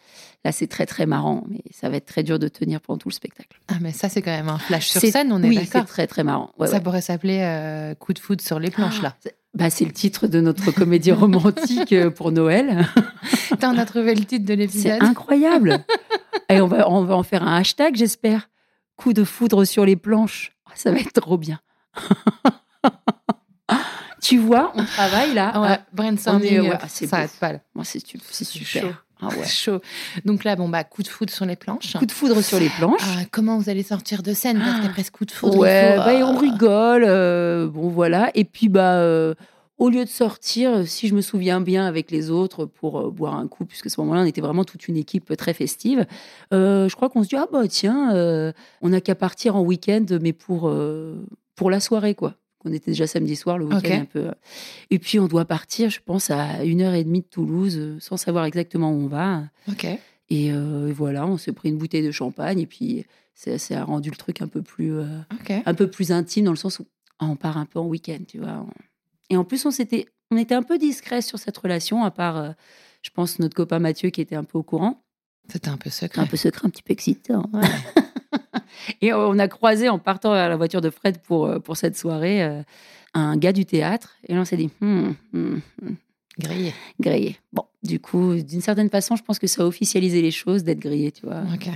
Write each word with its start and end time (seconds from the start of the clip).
là 0.42 0.52
c'est 0.52 0.68
très, 0.68 0.86
très 0.86 1.04
marrant. 1.04 1.44
Mais 1.50 1.60
ça 1.70 1.90
va 1.90 1.96
être 1.98 2.06
très 2.06 2.22
dur 2.22 2.38
de 2.38 2.48
tenir 2.48 2.80
pendant 2.80 2.96
tout 2.96 3.10
le 3.10 3.14
spectacle. 3.14 3.60
Ah, 3.68 3.74
mais 3.82 3.92
ça, 3.92 4.08
c'est 4.08 4.22
quand 4.22 4.30
même 4.30 4.48
un 4.48 4.58
flash 4.58 4.88
sur 4.88 5.02
C'est- 5.02 5.10
scène, 5.10 5.32
on 5.32 5.42
est 5.42 5.48
oui, 5.48 5.56
c'est 5.56 5.64
d'accord. 5.74 5.84
très, 5.86 6.06
très 6.06 6.24
marrant. 6.24 6.50
Ouais, 6.58 6.68
ça 6.68 6.74
ouais. 6.76 6.80
pourrait 6.80 7.02
s'appeler 7.02 7.40
euh, 7.42 7.94
Coup 7.94 8.14
de 8.14 8.18
foudre 8.18 8.40
sur 8.42 8.58
les 8.58 8.70
planches, 8.70 9.02
là. 9.02 9.14
Bah, 9.54 9.68
c'est 9.68 9.84
le 9.84 9.92
titre 9.92 10.26
de 10.28 10.40
notre 10.40 10.70
comédie 10.70 11.10
romantique 11.12 11.92
euh, 11.92 12.10
pour 12.10 12.30
Noël. 12.32 12.86
On 13.62 13.76
a 13.76 13.84
trouvé 13.84 14.14
le 14.14 14.24
titre 14.24 14.44
de 14.44 14.52
C'est 14.52 14.56
l'épisode. 14.56 15.02
incroyable. 15.02 15.84
Et 16.48 16.60
on 16.60 16.66
va, 16.66 16.88
on 16.88 17.04
va 17.04 17.16
en 17.16 17.22
faire 17.22 17.42
un 17.46 17.56
hashtag, 17.56 17.94
j'espère. 17.96 18.48
Coup 18.96 19.12
de 19.12 19.24
foudre 19.24 19.64
sur 19.64 19.84
les 19.84 19.96
planches. 19.96 20.52
Ah, 20.66 20.72
Ça 20.76 20.90
va 20.92 20.98
être 20.98 21.12
trop 21.12 21.36
bien. 21.36 21.60
tu 24.22 24.38
vois, 24.38 24.72
on 24.74 24.84
travaille 24.84 25.34
là. 25.34 25.50
Ah 25.54 25.60
ouais, 25.60 25.68
Ah, 25.70 25.80
brainstorming, 25.92 26.60
on 26.60 26.64
est- 26.64 26.68
ouais, 26.70 26.74
euh, 26.74 26.86
c'est 26.88 27.06
ça 27.06 27.16
beau. 27.16 27.22
arrête 27.22 27.36
pas, 27.40 27.52
moi, 27.74 27.84
c'est 27.84 28.00
c'est 28.30 28.44
super. 28.44 29.04
Ah 29.22 29.28
ouais. 29.28 29.46
Chaud. 29.46 29.80
Donc 30.24 30.44
là, 30.44 30.56
bon, 30.56 30.68
bah, 30.68 30.84
coup 30.84 31.02
de 31.02 31.08
foudre 31.08 31.32
sur 31.32 31.44
les 31.44 31.56
planches. 31.56 31.96
Coup 31.96 32.06
de 32.06 32.12
foudre 32.12 32.40
sur 32.42 32.58
les 32.58 32.68
planches. 32.70 33.00
Ah, 33.02 33.22
comment 33.30 33.58
vous 33.58 33.68
allez 33.70 33.82
sortir 33.82 34.22
de 34.22 34.32
scène 34.32 34.58
Parce 34.58 34.76
Ah. 34.78 34.82
qu'après 34.86 35.02
ce 35.02 35.10
coup 35.10 35.24
de 35.24 35.30
foudre, 35.30 35.58
Ouais, 35.58 35.92
faut, 35.96 36.02
bah, 36.04 36.12
on 36.26 36.34
euh, 36.36 36.38
rigole. 36.38 37.04
euh, 37.06 37.66
bon, 37.68 37.88
voilà. 37.88 38.30
Et 38.34 38.44
puis, 38.44 38.68
bah, 38.68 38.94
euh, 38.96 39.34
au 39.78 39.88
lieu 39.88 40.04
de 40.04 40.10
sortir, 40.10 40.86
si 40.86 41.08
je 41.08 41.14
me 41.14 41.20
souviens 41.22 41.60
bien 41.60 41.86
avec 41.86 42.10
les 42.10 42.30
autres 42.30 42.66
pour 42.66 43.10
boire 43.12 43.34
un 43.36 43.48
coup, 43.48 43.64
puisque 43.64 43.86
à 43.86 43.88
ce 43.90 44.00
moment-là, 44.02 44.20
on 44.20 44.24
était 44.26 44.40
vraiment 44.42 44.64
toute 44.64 44.88
une 44.88 44.96
équipe 44.96 45.34
très 45.36 45.54
festive, 45.54 46.06
je 46.52 46.94
crois 46.94 47.08
qu'on 47.08 47.22
se 47.22 47.28
dit, 47.28 47.36
ah 47.36 47.46
bah 47.50 47.66
tiens, 47.68 48.52
on 48.82 48.88
n'a 48.90 49.00
qu'à 49.00 49.14
partir 49.14 49.56
en 49.56 49.62
week-end, 49.62 50.04
mais 50.20 50.32
pour, 50.34 50.70
pour 51.54 51.70
la 51.70 51.80
soirée, 51.80 52.14
quoi. 52.14 52.34
On 52.64 52.72
était 52.72 52.90
déjà 52.90 53.06
samedi 53.06 53.36
soir, 53.36 53.56
le 53.58 53.64
week-end 53.66 54.00
un 54.00 54.04
peu. 54.04 54.26
euh. 54.28 54.32
Et 54.90 54.98
puis, 54.98 55.18
on 55.18 55.28
doit 55.28 55.44
partir, 55.46 55.88
je 55.90 56.00
pense, 56.04 56.30
à 56.30 56.62
une 56.64 56.82
heure 56.82 56.94
et 56.94 57.04
demie 57.04 57.20
de 57.22 57.26
Toulouse, 57.26 57.76
euh, 57.78 57.96
sans 58.00 58.16
savoir 58.18 58.44
exactement 58.44 58.90
où 58.92 58.96
on 58.96 59.06
va. 59.06 59.44
Ok. 59.68 59.86
Et 60.28 60.52
euh, 60.52 60.92
voilà, 60.94 61.26
on 61.26 61.38
s'est 61.38 61.52
pris 61.52 61.70
une 61.70 61.78
bouteille 61.78 62.04
de 62.04 62.10
champagne, 62.12 62.60
et 62.60 62.66
puis 62.66 63.04
ça, 63.34 63.58
ça 63.58 63.80
a 63.80 63.84
rendu 63.84 64.10
le 64.10 64.16
truc 64.16 64.42
un 64.42 64.46
peu 64.48 64.62
plus. 64.62 64.92
euh, 64.92 65.06
un 65.64 65.74
peu 65.74 65.88
plus 65.90 66.12
intime 66.12 66.44
dans 66.44 66.52
le 66.52 66.56
sens 66.56 66.78
où 66.78 66.86
ah, 67.18 67.26
on 67.26 67.36
part 67.36 67.56
un 67.58 67.64
peu 67.66 67.78
en 67.78 67.86
week-end, 67.86 68.18
tu 68.28 68.38
vois. 68.38 68.66
Et 69.30 69.36
en 69.36 69.44
plus, 69.44 69.64
on 69.66 69.70
s'était, 69.70 70.06
on 70.30 70.36
était 70.36 70.54
un 70.54 70.62
peu 70.62 70.76
discret 70.78 71.22
sur 71.22 71.38
cette 71.38 71.56
relation, 71.56 72.04
à 72.04 72.10
part, 72.10 72.36
euh, 72.36 72.50
je 73.02 73.10
pense, 73.10 73.38
notre 73.38 73.54
copain 73.56 73.78
Mathieu 73.78 74.10
qui 74.10 74.20
était 74.20 74.36
un 74.36 74.44
peu 74.44 74.58
au 74.58 74.62
courant, 74.62 75.02
C'était 75.50 75.68
un 75.70 75.76
peu 75.78 75.88
secret. 75.90 76.20
un 76.20 76.26
peu 76.26 76.36
secret, 76.36 76.66
un 76.66 76.70
petit 76.70 76.82
peu 76.82 76.92
excitant. 76.92 77.50
Et 79.00 79.12
on 79.12 79.38
a 79.38 79.48
croisé 79.48 79.88
en 79.88 79.98
partant 79.98 80.32
à 80.32 80.48
la 80.48 80.56
voiture 80.56 80.80
de 80.80 80.90
Fred 80.90 81.18
pour, 81.18 81.46
euh, 81.46 81.58
pour 81.58 81.76
cette 81.76 81.96
soirée 81.96 82.42
euh, 82.42 82.62
un 83.14 83.36
gars 83.36 83.52
du 83.52 83.64
théâtre. 83.66 84.16
Et 84.28 84.34
là, 84.34 84.40
on 84.40 84.44
s'est 84.44 84.56
dit, 84.56 84.70
hmm, 84.80 85.10
hmm, 85.32 85.60
hmm, 85.82 85.94
Grillé. 86.38 86.72
grillé. 87.00 87.36
Bon, 87.52 87.64
du 87.82 88.00
coup, 88.00 88.34
d'une 88.34 88.60
certaine 88.62 88.88
façon, 88.88 89.16
je 89.16 89.22
pense 89.22 89.38
que 89.38 89.46
ça 89.46 89.62
a 89.62 89.66
officialisé 89.66 90.22
les 90.22 90.30
choses 90.30 90.64
d'être 90.64 90.80
grillé, 90.80 91.12
tu 91.12 91.26
vois. 91.26 91.42
Ok. 91.54 91.68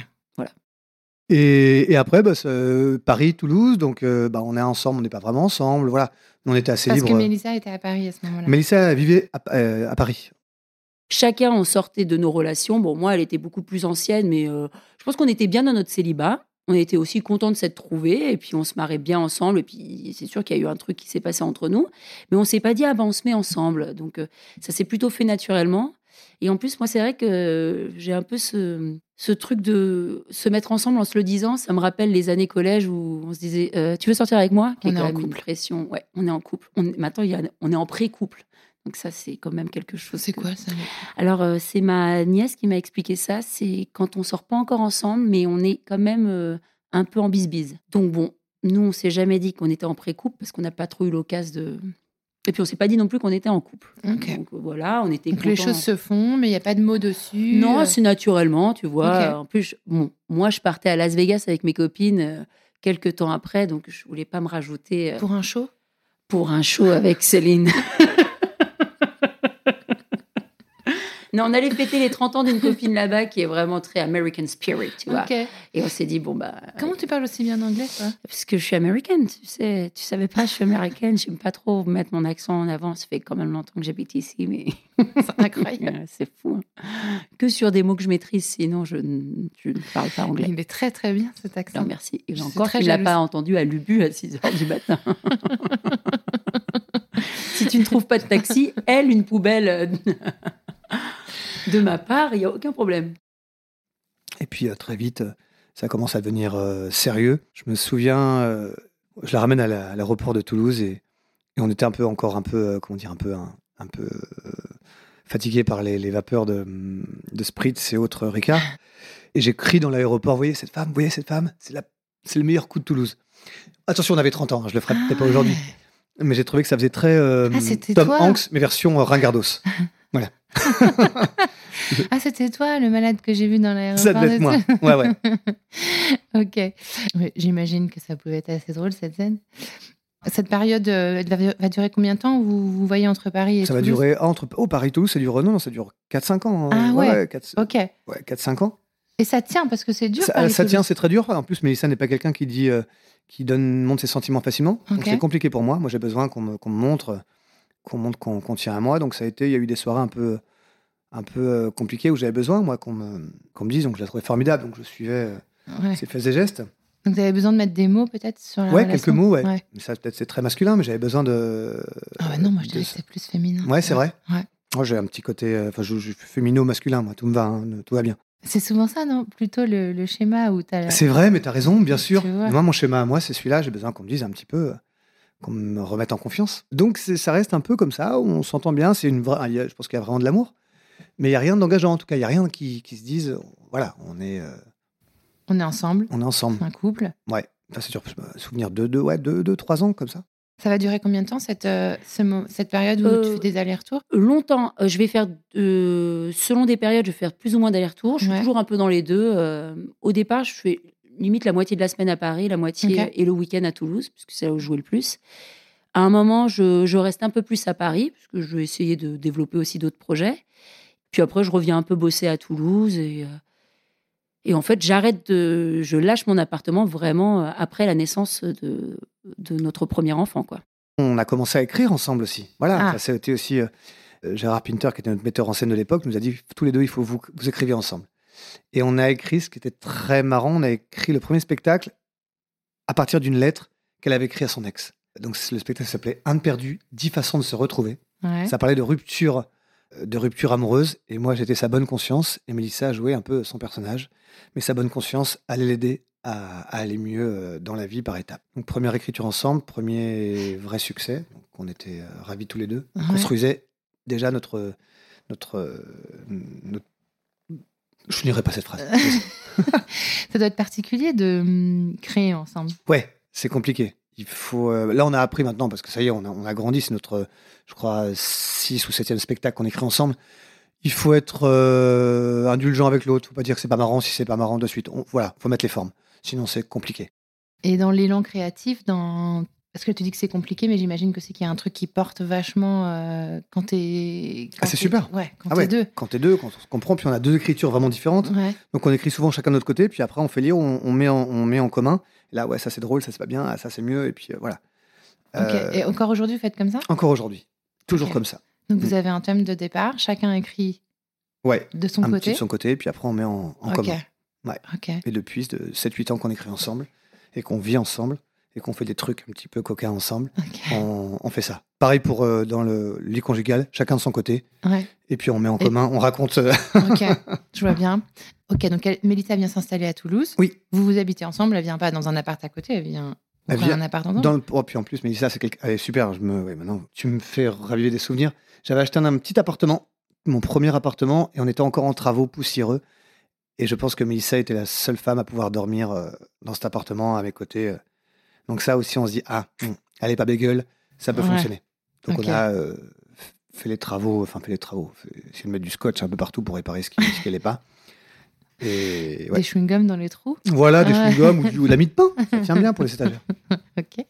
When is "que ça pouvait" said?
137.90-138.38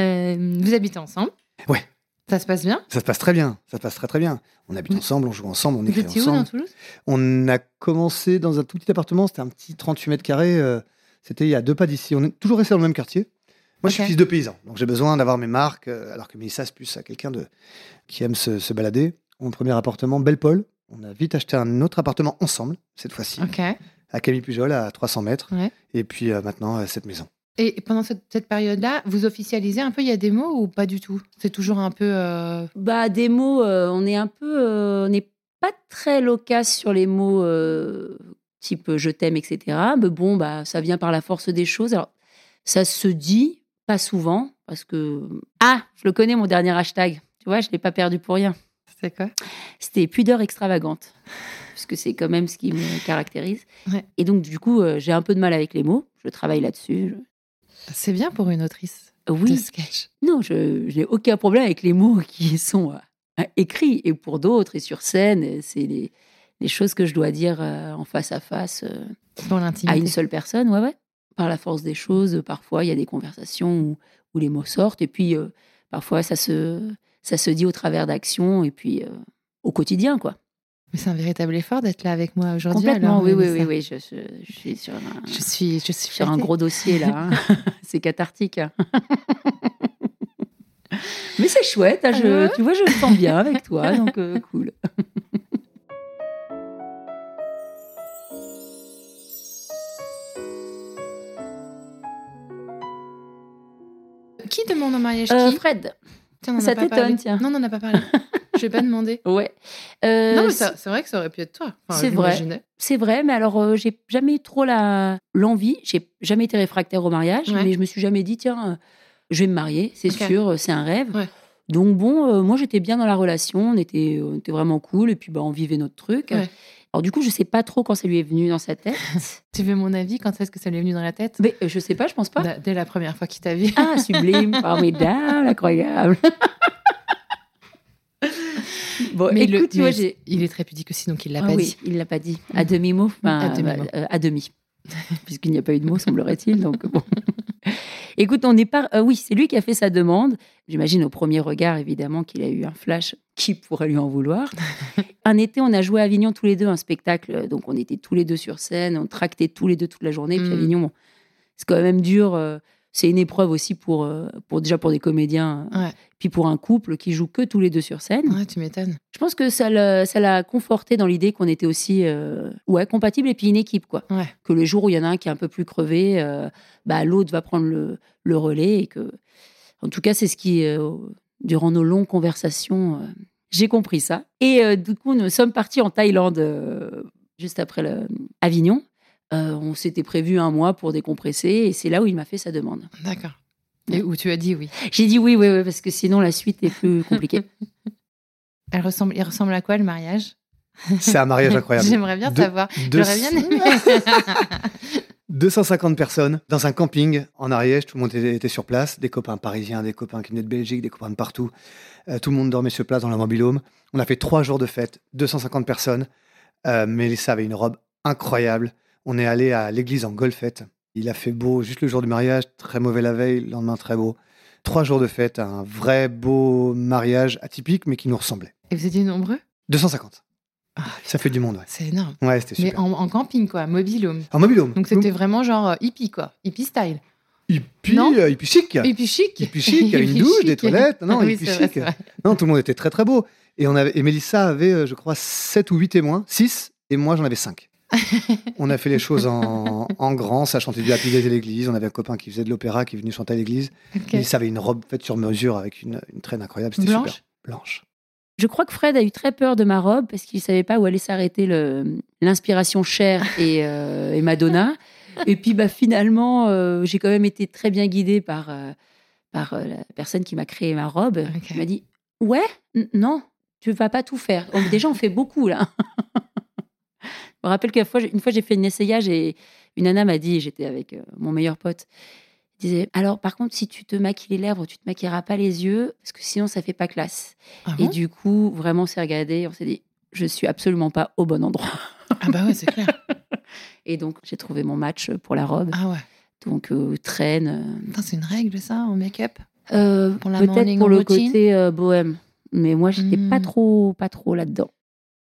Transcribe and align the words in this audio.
Euh, 0.00 0.58
vous 0.62 0.72
habitez 0.74 0.98
ensemble? 0.98 1.30
Ouais. 1.68 1.84
Ça 2.30 2.38
se 2.38 2.46
passe 2.46 2.62
bien? 2.64 2.82
Ça 2.88 3.00
se 3.00 3.04
passe 3.04 3.18
très 3.18 3.34
bien. 3.34 3.58
Ça 3.70 3.76
se 3.76 3.82
passe 3.82 3.94
très 3.94 4.06
très 4.06 4.18
bien. 4.18 4.40
On 4.68 4.76
habite 4.76 4.94
Mm. 4.94 4.98
ensemble, 4.98 5.28
on 5.28 5.32
joue 5.32 5.46
ensemble, 5.46 5.78
on 5.78 5.82
Vous 5.82 5.90
écrit 5.90 6.02
où 6.20 6.22
ensemble. 6.22 6.38
dans 6.38 6.44
Toulouse? 6.44 6.70
On 7.06 7.46
a 7.48 7.58
commencé 7.58 8.38
dans 8.38 8.58
un 8.58 8.64
tout 8.64 8.78
petit 8.78 8.90
appartement, 8.90 9.26
c'était 9.26 9.40
un 9.42 9.48
petit 9.48 9.74
38 9.76 10.10
mètres 10.10 10.22
carrés. 10.22 10.58
euh, 10.58 10.80
c'était 11.22 11.44
il 11.44 11.50
y 11.50 11.54
a 11.54 11.60
deux 11.62 11.74
pas 11.74 11.86
d'ici. 11.86 12.14
On 12.14 12.24
est 12.24 12.30
toujours 12.40 12.58
resté 12.58 12.72
dans 12.72 12.78
le 12.78 12.82
même 12.84 12.94
quartier. 12.94 13.28
Moi, 13.82 13.90
je 13.90 13.94
suis 13.94 14.04
fils 14.04 14.16
de 14.16 14.24
paysan, 14.24 14.56
donc 14.66 14.76
j'ai 14.78 14.86
besoin 14.86 15.16
d'avoir 15.16 15.38
mes 15.38 15.46
marques, 15.46 15.88
euh, 15.88 16.12
alors 16.12 16.28
que 16.28 16.38
Mélissa, 16.38 16.64
c'est 16.64 16.74
plus 16.74 16.96
à 16.96 17.02
quelqu'un 17.02 17.30
de... 17.30 17.46
qui 18.08 18.24
aime 18.24 18.34
se, 18.34 18.58
se 18.58 18.72
balader. 18.72 19.14
Mon 19.40 19.50
premier 19.50 19.72
appartement, 19.72 20.18
Belle-Paul. 20.18 20.64
On 20.88 21.02
a 21.04 21.12
vite 21.12 21.34
acheté 21.34 21.56
un 21.56 21.80
autre 21.82 21.98
appartement 21.98 22.36
ensemble, 22.40 22.76
cette 22.94 23.12
fois-ci, 23.12 23.40
à 24.10 24.20
Camille 24.20 24.40
Pujol, 24.40 24.72
à 24.72 24.90
300 24.90 25.22
mètres. 25.22 25.48
Ouais. 25.52 25.70
Et 25.94 26.04
puis 26.04 26.30
euh, 26.32 26.40
maintenant, 26.42 26.78
euh, 26.78 26.86
cette 26.86 27.06
maison. 27.06 27.26
Et 27.58 27.80
pendant 27.80 28.02
cette, 28.02 28.22
cette 28.28 28.48
période-là, 28.48 29.02
vous 29.06 29.24
officialisez 29.24 29.80
un 29.80 29.90
peu 29.90 30.02
Il 30.02 30.08
y 30.08 30.12
a 30.12 30.16
des 30.16 30.30
mots 30.30 30.60
ou 30.60 30.68
pas 30.68 30.86
du 30.86 31.00
tout? 31.00 31.20
C'est 31.38 31.50
toujours 31.50 31.78
un 31.78 31.90
peu. 31.90 32.04
euh, 32.04 32.66
Bah, 32.76 33.08
des 33.08 33.28
mots, 33.28 33.62
euh, 33.64 33.88
on 33.88 34.06
est 34.06 34.14
un 34.16 34.26
peu. 34.26 34.60
euh, 34.60 35.06
on 35.06 35.08
n'est 35.08 35.28
pas 35.60 35.72
très 35.88 36.20
loquace 36.20 36.74
sur 36.76 36.92
les 36.92 37.06
mots 37.06 37.42
euh, 37.42 38.16
type 38.60 38.96
je 38.96 39.10
t'aime, 39.10 39.36
etc. 39.36 39.76
Mais 39.98 40.10
bon, 40.10 40.36
bah, 40.36 40.64
ça 40.64 40.80
vient 40.80 40.98
par 40.98 41.10
la 41.12 41.20
force 41.22 41.48
des 41.48 41.64
choses. 41.64 41.94
Alors, 41.94 42.10
ça 42.64 42.84
se 42.84 43.08
dit, 43.08 43.62
pas 43.86 43.98
souvent, 43.98 44.50
parce 44.66 44.84
que. 44.84 45.22
Ah, 45.60 45.82
je 45.96 46.02
le 46.04 46.12
connais, 46.12 46.36
mon 46.36 46.46
dernier 46.46 46.70
hashtag. 46.70 47.20
Tu 47.38 47.44
vois, 47.46 47.60
je 47.60 47.68
ne 47.68 47.72
l'ai 47.72 47.78
pas 47.78 47.92
perdu 47.92 48.18
pour 48.18 48.34
rien. 48.34 48.54
C'est 49.00 49.14
quoi? 49.14 49.28
C'était 49.78 50.06
pudeur 50.06 50.40
extravagante. 50.40 51.12
Parce 51.74 51.86
que 51.86 51.96
c'est 51.96 52.14
quand 52.14 52.28
même 52.30 52.48
ce 52.48 52.56
qui 52.58 52.72
me 52.72 53.06
caractérise. 53.06 53.64
Ouais. 53.92 54.04
Et 54.16 54.24
donc, 54.24 54.42
du 54.42 54.58
coup, 54.58 54.80
euh, 54.80 54.98
j'ai 54.98 55.12
un 55.12 55.22
peu 55.22 55.34
de 55.34 55.40
mal 55.40 55.52
avec 55.52 55.74
les 55.74 55.82
mots. 55.82 56.06
Je 56.24 56.30
travaille 56.30 56.60
là-dessus. 56.60 57.10
Je- 57.88 57.92
C'est 57.92 58.12
bien 58.14 58.30
pour 58.30 58.48
une 58.50 58.62
autrice 58.62 59.12
de 59.26 59.32
Oui, 59.32 59.56
sketch. 59.58 60.08
non, 60.22 60.40
je, 60.40 60.88
je 60.88 60.98
n'ai 60.98 61.04
aucun 61.04 61.36
problème 61.36 61.64
avec 61.64 61.82
les 61.82 61.92
mots 61.92 62.20
qui 62.26 62.56
sont 62.58 62.92
euh, 63.38 63.44
écrits. 63.56 64.00
Et 64.04 64.14
pour 64.14 64.38
d'autres, 64.38 64.76
et 64.76 64.80
sur 64.80 65.02
scène, 65.02 65.44
euh, 65.44 65.58
c'est 65.62 65.86
les, 65.86 66.10
les 66.60 66.68
choses 66.68 66.94
que 66.94 67.04
je 67.04 67.12
dois 67.14 67.30
dire 67.30 67.58
euh, 67.60 67.92
en 67.92 68.04
face 68.04 68.32
à 68.32 68.40
face 68.40 68.82
euh, 68.84 69.04
à 69.86 69.96
une 69.98 70.06
seule 70.06 70.28
personne. 70.30 70.70
Ouais, 70.70 70.80
ouais. 70.80 70.96
Par 71.36 71.48
la 71.48 71.58
force 71.58 71.82
des 71.82 71.94
choses, 71.94 72.34
euh, 72.36 72.42
parfois, 72.42 72.82
il 72.84 72.88
y 72.88 72.90
a 72.90 72.94
des 72.94 73.06
conversations 73.06 73.78
où, 73.80 73.98
où 74.34 74.38
les 74.38 74.48
mots 74.48 74.64
sortent. 74.64 75.02
Et 75.02 75.06
puis, 75.06 75.36
euh, 75.36 75.48
parfois, 75.90 76.22
ça 76.22 76.34
se, 76.36 76.80
ça 77.22 77.36
se 77.36 77.50
dit 77.50 77.66
au 77.66 77.72
travers 77.72 78.06
d'actions 78.06 78.64
et 78.64 78.70
puis 78.70 79.02
euh, 79.04 79.08
au 79.62 79.70
quotidien, 79.72 80.18
quoi. 80.18 80.38
Mais 80.92 80.98
c'est 80.98 81.10
un 81.10 81.14
véritable 81.14 81.54
effort 81.56 81.82
d'être 81.82 82.04
là 82.04 82.12
avec 82.12 82.36
moi 82.36 82.54
aujourd'hui. 82.54 82.84
Complètement, 82.86 83.18
alors, 83.18 83.22
oui, 83.24 83.32
oui, 83.34 83.48
oui, 83.50 83.64
oui. 83.64 83.82
Je, 83.82 83.96
je- 83.98 84.44
je 84.44 84.52
suis 84.52 84.76
sur 84.76 84.94
un, 84.94 85.00
Je 85.26 85.42
suis, 85.42 85.78
je 85.80 85.92
suis 85.92 86.14
sur 86.14 86.30
un 86.30 86.38
gros 86.38 86.56
dossier, 86.56 86.98
là. 86.98 87.28
hein. 87.28 87.30
c'est 87.82 88.00
cathartique. 88.00 88.58
hein. 88.58 88.70
Mais 91.38 91.48
c'est 91.48 91.64
chouette, 91.64 92.04
hein, 92.04 92.12
je, 92.12 92.54
tu 92.54 92.62
vois, 92.62 92.72
je 92.72 92.82
me 92.82 92.88
sens 92.88 93.14
bien 93.14 93.36
avec 93.36 93.62
toi, 93.62 93.92
donc 93.94 94.16
euh, 94.16 94.40
cool. 94.52 94.72
Qui 104.56 104.72
demande 104.72 104.94
en 104.94 104.98
mariage 104.98 105.30
Euh, 105.30 105.50
qui 105.50 105.56
Fred, 105.56 105.94
Tiens, 106.42 106.56
on 106.56 106.60
ça 106.60 106.74
t'étonne, 106.74 107.16
tiens. 107.16 107.38
Non, 107.42 107.48
on 107.48 107.58
n'en 107.58 107.62
a 107.64 107.68
pas 107.68 107.80
parlé. 107.80 107.98
Je 108.56 108.60
vais 108.62 108.70
pas 108.70 108.80
demander. 108.80 109.20
ouais. 109.26 109.52
Euh, 110.04 110.34
non, 110.36 110.44
mais 110.44 110.50
c'est- 110.50 110.88
vrai 110.88 111.02
que 111.02 111.08
ça 111.08 111.18
aurait 111.18 111.30
pu 111.30 111.40
être 111.42 111.52
toi. 111.52 111.74
Enfin, 111.88 112.00
c'est 112.00 112.10
vrai. 112.10 112.62
C'est 112.78 112.96
vrai, 112.96 113.22
mais 113.22 113.32
alors 113.32 113.60
euh, 113.60 113.76
j'ai 113.76 113.98
jamais 114.08 114.38
trop 114.38 114.64
la 114.64 115.18
l'envie. 115.34 115.76
J'ai 115.82 116.08
jamais 116.20 116.44
été 116.44 116.56
réfractaire 116.56 117.04
au 117.04 117.10
mariage, 117.10 117.48
Ouais. 117.50 117.64
mais 117.64 117.72
je 117.72 117.78
me 117.78 117.84
suis 117.84 118.00
jamais 118.00 118.22
dit 118.22 118.36
tiens, 118.36 118.70
euh, 118.70 118.76
je 119.30 119.40
vais 119.44 119.46
me 119.48 119.54
marier, 119.54 119.92
c'est 119.94 120.10
sûr, 120.10 120.48
euh, 120.52 120.56
c'est 120.56 120.72
un 120.72 120.84
rêve. 120.84 121.14
Ouais. 121.14 121.28
Donc 121.68 121.96
bon, 121.96 122.42
moi 122.44 122.56
j'étais 122.56 122.78
bien 122.80 122.96
dans 122.96 123.06
la 123.06 123.16
relation, 123.16 123.70
on 123.72 123.76
était, 123.76 124.20
on 124.22 124.36
était 124.36 124.52
vraiment 124.52 124.78
cool, 124.78 125.10
et 125.10 125.16
puis 125.16 125.32
bah, 125.32 125.42
on 125.42 125.50
vivait 125.50 125.76
notre 125.78 125.96
truc. 125.96 126.28
Ouais. 126.30 126.48
Alors 126.96 127.02
du 127.02 127.12
coup, 127.12 127.20
je 127.20 127.28
sais 127.28 127.44
pas 127.44 127.62
trop 127.62 127.82
quand 127.82 127.94
ça 127.94 128.08
lui 128.08 128.18
est 128.18 128.22
venu 128.22 128.48
dans 128.48 128.58
sa 128.58 128.74
tête. 128.74 128.96
Tu 129.52 129.62
veux 129.62 129.74
mon 129.74 129.92
avis 129.92 130.18
Quand 130.18 130.40
est-ce 130.40 130.50
que 130.50 130.58
ça 130.58 130.70
lui 130.70 130.78
est 130.78 130.80
venu 130.80 130.94
dans 130.94 131.02
la 131.02 131.12
tête? 131.12 131.36
Mais 131.40 131.54
euh, 131.62 131.68
je 131.68 131.78
sais 131.78 131.94
pas, 131.94 132.06
je 132.06 132.14
pense 132.14 132.30
pas. 132.30 132.56
Dès 132.58 132.72
la 132.72 132.86
première 132.86 133.14
fois 133.18 133.26
qu'il 133.26 133.42
t'a 133.42 133.54
vu. 133.54 133.70
Ah, 133.76 133.98
sublime, 133.98 134.54
formidable, 134.62 135.46
incroyable. 135.48 136.16
bon, 139.14 139.28
Mais 139.32 139.46
le- 139.46 139.58
écoute, 139.58 139.76
vois, 139.76 139.90
mais 139.90 140.16
il 140.26 140.42
est 140.42 140.48
très 140.48 140.64
pudique 140.64 140.90
aussi, 140.90 141.08
donc 141.10 141.26
il 141.26 141.32
l'a 141.32 141.40
Ah 141.44 141.48
pas 141.48 141.54
oui, 141.54 141.64
dit. 141.64 141.76
il 141.84 141.96
l'a 141.98 142.06
pas 142.06 142.18
dit. 142.18 142.38
À 142.54 142.64
demi-mot. 142.64 143.06
enfin, 143.22 143.40
À 143.40 143.48
demi-mot. 143.50 143.84
bah, 143.84 143.90
euh, 143.94 144.06
à 144.08 144.18
demi. 144.18 144.50
Puisqu'il 145.26 145.50
n'y 145.52 145.58
a 145.58 145.62
pas 145.62 145.74
eu 145.74 145.80
de 145.80 145.86
mot, 145.86 145.98
semblerait-il. 145.98 146.60
Donc, 146.60 146.86
bon. 146.86 147.02
Écoute, 148.18 148.44
on 148.44 148.52
n'est 148.54 148.64
pas. 148.66 148.88
euh, 148.94 149.00
oui, 149.00 149.16
c'est 149.16 149.34
lui 149.34 149.48
qui 149.48 149.56
a 149.56 149.60
fait 149.60 149.74
sa 149.74 149.90
demande. 149.90 150.36
J'imagine 150.68 151.04
au 151.04 151.08
premier 151.10 151.40
regard, 151.40 151.76
évidemment, 151.78 152.24
qu'il 152.24 152.42
a 152.42 152.48
eu 152.48 152.64
un 152.64 152.72
flash. 152.72 153.14
Qui 153.34 153.54
pourrait 153.54 153.88
lui 153.88 153.98
en 153.98 154.08
vouloir 154.08 154.50
Un 155.26 155.36
été, 155.36 155.60
on 155.60 155.72
a 155.72 155.82
joué 155.82 156.00
à 156.00 156.04
Avignon 156.04 156.32
tous 156.32 156.46
les 156.46 156.56
deux 156.56 156.66
un 156.68 156.76
spectacle. 156.76 157.48
Donc, 157.48 157.68
on 157.68 157.76
était 157.76 157.98
tous 157.98 158.14
les 158.14 158.24
deux 158.24 158.36
sur 158.38 158.58
scène. 158.58 158.96
On 158.96 159.06
tractait 159.06 159.48
tous 159.48 159.66
les 159.68 159.76
deux 159.76 159.88
toute 159.88 160.02
la 160.02 160.10
journée. 160.10 160.38
Puis 160.38 160.48
Mm. 160.48 160.52
Avignon, 160.52 160.80
bon, 160.80 160.90
c'est 161.56 161.66
quand 161.66 161.80
même 161.82 162.00
dur. 162.00 162.34
euh, 162.34 162.58
c'est 162.96 163.10
une 163.10 163.18
épreuve 163.18 163.50
aussi 163.50 163.74
pour, 163.74 164.04
euh, 164.04 164.28
pour 164.48 164.60
déjà 164.62 164.78
pour 164.78 164.90
des 164.90 164.98
comédiens, 164.98 165.68
Ouais. 165.74 165.90
puis 166.18 166.28
pour 166.30 166.46
un 166.46 166.56
couple 166.56 166.96
qui 166.96 167.12
joue 167.12 167.26
que 167.26 167.42
tous 167.42 167.60
les 167.60 167.68
deux 167.68 167.82
sur 167.82 168.00
scène. 168.00 168.32
Ouais, 168.34 168.46
tu 168.46 168.58
m'étonnes. 168.58 168.96
Je 169.12 169.18
pense 169.18 169.34
que 169.34 169.50
ça 169.50 169.68
l'a 169.68 170.42
conforté 170.44 170.96
dans 170.96 171.06
l'idée 171.06 171.32
qu'on 171.32 171.46
était 171.46 171.66
aussi 171.66 172.06
euh, 172.06 172.50
ouais, 172.66 172.86
compatibles 172.86 173.28
et 173.28 173.34
puis 173.34 173.48
une 173.48 173.56
équipe. 173.56 173.86
quoi. 173.86 174.04
Ouais. 174.10 174.26
Que 174.44 174.52
le 174.54 174.64
jour 174.64 174.84
où 174.84 174.88
il 174.88 174.94
y 174.94 174.98
en 174.98 175.02
a 175.04 175.08
un 175.08 175.16
qui 175.18 175.28
est 175.28 175.30
un 175.30 175.36
peu 175.36 175.48
plus 175.48 175.64
crevé, 175.66 176.20
euh, 176.22 176.48
bah, 176.86 177.04
l'autre 177.04 177.30
va 177.32 177.42
prendre 177.42 177.66
le, 177.66 177.98
le 178.24 178.36
relais. 178.36 178.78
Et 178.82 178.86
que... 178.86 179.10
En 179.82 179.88
tout 179.90 180.00
cas, 180.00 180.14
c'est 180.14 180.26
ce 180.26 180.36
qui, 180.38 180.64
euh, 180.64 180.90
durant 181.44 181.70
nos 181.70 181.84
longues 181.84 182.06
conversations, 182.06 182.94
euh, 182.94 183.06
j'ai 183.50 183.68
compris 183.68 184.00
ça. 184.00 184.24
Et 184.40 184.64
euh, 184.64 184.74
du 184.74 184.94
coup, 184.94 185.14
nous 185.14 185.28
sommes 185.28 185.52
partis 185.52 185.82
en 185.82 185.90
Thaïlande 185.90 186.38
euh, 186.38 187.02
juste 187.38 187.58
après 187.58 187.82
le- 187.82 188.08
Avignon. 188.40 188.82
Euh, 189.32 189.52
on 189.54 189.74
s'était 189.74 190.02
prévu 190.04 190.38
un 190.38 190.50
mois 190.50 190.74
pour 190.74 190.92
décompresser 190.92 191.48
et 191.48 191.72
c'est 191.72 191.88
là 191.90 192.00
où 192.02 192.06
il 192.06 192.14
m'a 192.14 192.24
fait 192.24 192.38
sa 192.38 192.52
demande. 192.52 192.88
D'accord. 193.04 193.32
Et 193.90 194.02
où 194.02 194.14
tu 194.16 194.30
as 194.30 194.36
dit 194.36 194.54
oui. 194.54 194.68
J'ai 194.92 195.06
dit 195.06 195.18
oui, 195.18 195.34
oui, 195.36 195.48
oui, 195.48 195.64
parce 195.64 195.80
que 195.80 195.90
sinon 195.90 196.20
la 196.20 196.32
suite 196.32 196.58
est 196.62 196.70
plus 196.70 197.02
compliquée. 197.04 197.42
Elle 198.72 198.82
ressemble, 198.82 199.16
il 199.16 199.22
ressemble 199.22 199.52
à 199.52 199.60
quoi 199.62 199.76
le 199.78 199.84
mariage? 199.84 200.36
C'est 201.00 201.16
un 201.16 201.24
mariage 201.26 201.54
incroyable. 201.56 201.88
J'aimerais 201.90 202.16
bien 202.16 202.30
De- 202.30 202.36
savoir. 202.42 202.68
J'aurais 202.92 203.16
bien 203.18 203.30
aimé. 203.30 203.60
250 205.28 205.96
personnes 205.96 206.40
dans 206.48 206.66
un 206.66 206.72
camping 206.72 207.24
en 207.36 207.50
Ariège. 207.50 207.86
Tout 207.86 207.96
le 207.96 208.02
monde 208.02 208.14
était, 208.14 208.34
était 208.34 208.48
sur 208.48 208.64
place. 208.64 209.00
Des 209.00 209.08
copains 209.08 209.36
parisiens, 209.36 209.82
des 209.82 209.92
copains 209.92 210.22
qui 210.22 210.30
venaient 210.30 210.42
de 210.42 210.48
Belgique, 210.48 210.82
des 210.82 210.88
copains 210.90 211.10
de 211.10 211.14
partout. 211.16 211.50
Euh, 212.08 212.18
tout 212.18 212.30
le 212.30 212.36
monde 212.36 212.50
dormait 212.50 212.70
sur 212.70 212.84
place 212.86 213.02
dans 213.02 213.08
la 213.08 213.16
mobilhome. 213.16 213.60
On 213.92 213.98
a 213.98 214.04
fait 214.04 214.16
trois 214.16 214.42
jours 214.42 214.58
de 214.58 214.66
fête, 214.66 215.00
250 215.14 215.66
personnes. 215.66 216.06
Euh, 216.66 216.86
Mélissa 216.86 217.32
avait 217.32 217.44
une 217.44 217.54
robe 217.54 217.76
incroyable. 218.04 218.72
On 219.06 219.18
est 219.18 219.26
allé 219.26 219.52
à 219.52 219.70
l'église 219.70 220.04
en 220.04 220.10
golfette. 220.10 220.64
Il 220.94 221.08
a 221.08 221.14
fait 221.14 221.32
beau 221.32 221.62
juste 221.62 221.80
le 221.80 221.88
jour 221.88 222.02
du 222.02 222.08
mariage, 222.08 222.44
très 222.58 222.80
mauvais 222.80 223.02
la 223.02 223.12
veille, 223.12 223.40
le 223.40 223.50
lendemain 223.50 223.76
très 223.76 223.96
beau. 223.96 224.16
Trois 224.64 224.82
jours 224.82 224.98
de 224.98 225.06
fête, 225.06 225.38
un 225.38 225.62
vrai 225.62 226.08
beau 226.08 226.74
mariage 226.74 227.38
atypique, 227.40 227.86
mais 227.86 227.96
qui 227.96 228.08
nous 228.08 228.16
ressemblait. 228.16 228.52
Et 228.70 228.76
vous 228.76 228.84
étiez 228.84 229.04
nombreux? 229.04 229.38
250. 229.68 230.24
Ah, 230.74 230.82
Ça 231.04 231.18
fait 231.18 231.30
du 231.30 231.38
monde, 231.38 231.56
ouais. 231.56 231.62
C'est 231.66 231.86
énorme. 231.88 232.14
Ouais, 232.20 232.40
c'était 232.40 232.56
Mais 232.62 232.68
super. 232.70 232.84
en, 232.84 232.92
en 232.92 233.08
camping, 233.08 233.48
quoi, 233.48 233.66
mobilhome. 233.68 234.24
En 234.32 234.40
mobilhome. 234.40 234.72
Donc 234.72 234.88
c'était 234.88 235.10
vraiment 235.10 235.42
genre 235.44 235.68
euh, 235.68 235.74
hippie, 235.80 236.10
quoi. 236.10 236.32
Hippie 236.44 236.64
style. 236.64 237.00
hippie, 237.48 237.96
euh, 237.98 238.28
hippie 238.28 238.46
chic. 238.46 238.74
Hippie 238.82 239.06
chic. 239.06 239.38
Hippie 239.38 239.62
chic, 239.62 239.80
il 239.82 239.88
y 239.90 239.96
a 239.96 240.00
une 240.00 240.14
douche, 240.18 240.44
des 240.44 240.56
toilettes. 240.56 241.00
Non, 241.02 241.20
Ah 241.20 241.24
oui, 241.24 241.34
hippie 241.34 241.46
chic. 241.46 241.78
vrai. 241.78 241.96
Non, 242.24 242.34
tout 242.34 242.44
le 242.44 242.50
monde 242.50 242.58
était 242.58 242.74
très 242.74 242.90
très 242.90 243.04
beau. 243.04 243.24
Et, 243.56 243.68
on 243.68 243.76
avait, 243.76 243.92
et 243.94 244.02
Mélissa 244.02 244.48
avait, 244.48 244.72
euh, 244.72 244.86
je 244.86 244.94
crois, 244.94 245.14
7 245.14 245.70
ou 245.70 245.76
8 245.78 245.90
témoins. 245.90 246.24
6. 246.26 246.72
Et 246.90 246.96
moi, 246.96 247.14
j'en 247.16 247.24
avais 247.24 247.36
5. 247.36 247.70
on 248.58 248.68
a 248.70 248.78
fait 248.78 248.90
les 248.90 248.98
choses 248.98 249.26
en, 249.26 249.86
en 249.98 250.14
grand. 250.14 250.44
Ça 250.46 250.58
chantait 250.60 250.82
du 250.82 250.92
Happy 250.92 251.10
Days 251.10 251.26
à 251.26 251.28
l'église. 251.30 251.68
On 251.68 251.74
avait 251.74 251.86
un 251.86 251.90
copain 251.90 252.16
qui 252.16 252.30
faisait 252.30 252.44
de 252.44 252.50
l'opéra, 252.50 252.84
qui 252.84 252.96
est 252.96 252.98
venu 252.98 253.12
chanter 253.12 253.34
à 253.34 253.36
l'église. 253.36 253.70
Ok. 253.94 254.12
Mélissa 254.14 254.36
avait 254.38 254.48
une 254.48 254.58
robe 254.58 254.82
faite 254.88 255.02
sur 255.04 255.16
mesure 255.16 255.56
avec 255.56 255.82
une, 255.82 256.00
une 256.12 256.20
traîne 256.20 256.42
incroyable. 256.42 256.74
C'était 256.74 256.88
Blanche 256.88 257.08
super. 257.10 257.22
Blanche. 257.44 257.84
Je 258.38 258.46
crois 258.46 258.66
que 258.66 258.72
Fred 258.72 258.96
a 258.96 259.02
eu 259.02 259.10
très 259.10 259.32
peur 259.32 259.56
de 259.56 259.64
ma 259.64 259.80
robe 259.80 260.06
parce 260.10 260.24
qu'il 260.24 260.40
savait 260.42 260.62
pas 260.64 260.78
où 260.78 260.84
allait 260.84 260.98
s'arrêter 260.98 261.46
l'inspiration 262.20 262.82
Cher 262.82 263.24
et, 263.38 263.64
euh, 263.64 264.12
et 264.14 264.22
Madonna. 264.22 264.74
Et 265.26 265.36
puis 265.36 265.54
bah, 265.54 265.68
finalement, 265.68 266.48
euh, 266.48 266.84
j'ai 266.84 266.98
quand 266.98 267.08
même 267.08 267.24
été 267.24 267.46
très 267.46 267.70
bien 267.70 267.86
guidée 267.86 268.20
par, 268.20 268.50
euh, 268.50 268.72
par 269.32 269.54
euh, 269.54 269.64
la 269.64 269.76
personne 269.94 270.24
qui 270.24 270.36
m'a 270.36 270.44
créé 270.44 270.74
ma 270.74 270.86
robe. 270.88 271.16
Ok. 271.34 271.50
Il 271.52 271.56
m'a 271.56 271.64
dit 271.64 271.84
Ouais, 272.20 272.44
non, 272.92 273.22
tu 273.60 273.72
vas 273.72 273.88
pas 273.88 274.02
tout 274.02 274.18
faire. 274.18 274.46
On- 274.52 274.68
déjà, 274.68 274.88
on 274.88 274.94
fait 274.94 275.08
beaucoup 275.08 275.48
là. 275.48 275.70
Je 277.46 277.48
me 277.48 277.52
rappelle 277.52 277.70
qu'une 277.70 277.84
fois, 277.84 278.00
j'ai- 278.00 278.12
une 278.12 278.18
fois, 278.18 278.32
j'ai 278.32 278.42
fait 278.42 278.56
un 278.58 278.62
essayage 278.64 279.08
et 279.08 279.36
une 279.76 279.84
nana 279.84 280.04
m'a 280.04 280.18
dit 280.18 280.40
j'étais 280.40 280.64
avec 280.64 280.92
euh, 280.94 281.02
mon 281.16 281.30
meilleur 281.30 281.56
pote. 281.56 281.86
Elle 282.58 282.60
disait 282.68 282.88
Alors, 282.92 283.20
par 283.20 283.36
contre, 283.36 283.54
si 283.54 283.68
tu 283.68 283.84
te 283.84 283.94
maquilles 283.94 284.36
les 284.36 284.38
lèvres, 284.42 284.66
tu 284.66 284.78
te 284.78 284.82
maquilleras 284.84 285.22
pas 285.22 285.36
les 285.36 285.64
yeux 285.64 285.94
parce 286.02 286.10
que 286.10 286.24
sinon, 286.24 286.48
ça 286.48 286.60
fait 286.60 286.72
pas 286.72 286.88
classe. 286.88 287.36
Ah 287.66 287.76
Et 287.78 287.84
bon? 287.84 287.88
du 287.90 288.08
coup, 288.08 288.50
vraiment, 288.50 288.82
on 288.82 288.86
s'est 288.86 289.00
regardé, 289.00 289.46
on 289.46 289.52
s'est 289.52 289.64
dit, 289.64 289.82
je 290.12 290.26
suis 290.26 290.48
absolument 290.48 290.90
pas 290.90 291.12
au 291.16 291.24
bon 291.24 291.44
endroit. 291.44 291.70
Ah 292.20 292.30
bah 292.30 292.44
ouais, 292.46 292.54
c'est 292.54 292.66
clair. 292.66 292.88
Et 293.84 293.96
donc, 293.96 294.16
j'ai 294.24 294.36
trouvé 294.36 294.64
mon 294.64 294.74
match 294.74 295.12
pour 295.22 295.36
la 295.36 295.46
robe. 295.46 295.70
Ah 295.72 295.88
ouais. 295.90 295.98
Donc, 296.44 296.72
euh, 296.72 296.96
traîne. 296.96 297.80
Putain, 297.86 298.02
c'est 298.02 298.16
une 298.16 298.24
règle, 298.24 298.58
ça, 298.58 298.74
en 298.78 298.96
make-up? 298.96 299.38
Euh, 299.72 300.14
Pour 300.16 300.30
la 300.30 300.38
Peut-être 300.40 300.78
pour 300.78 300.88
le 300.88 300.96
routine? 300.98 301.26
côté 301.28 301.54
euh, 301.54 301.70
bohème. 301.70 302.16
Mais 302.52 302.74
moi, 302.74 302.90
j'étais 302.90 303.16
pas 303.16 303.38
Hmm. 303.38 303.42
trop, 303.42 303.92
pas 303.92 304.08
trop 304.08 304.34
là-dedans. 304.34 304.72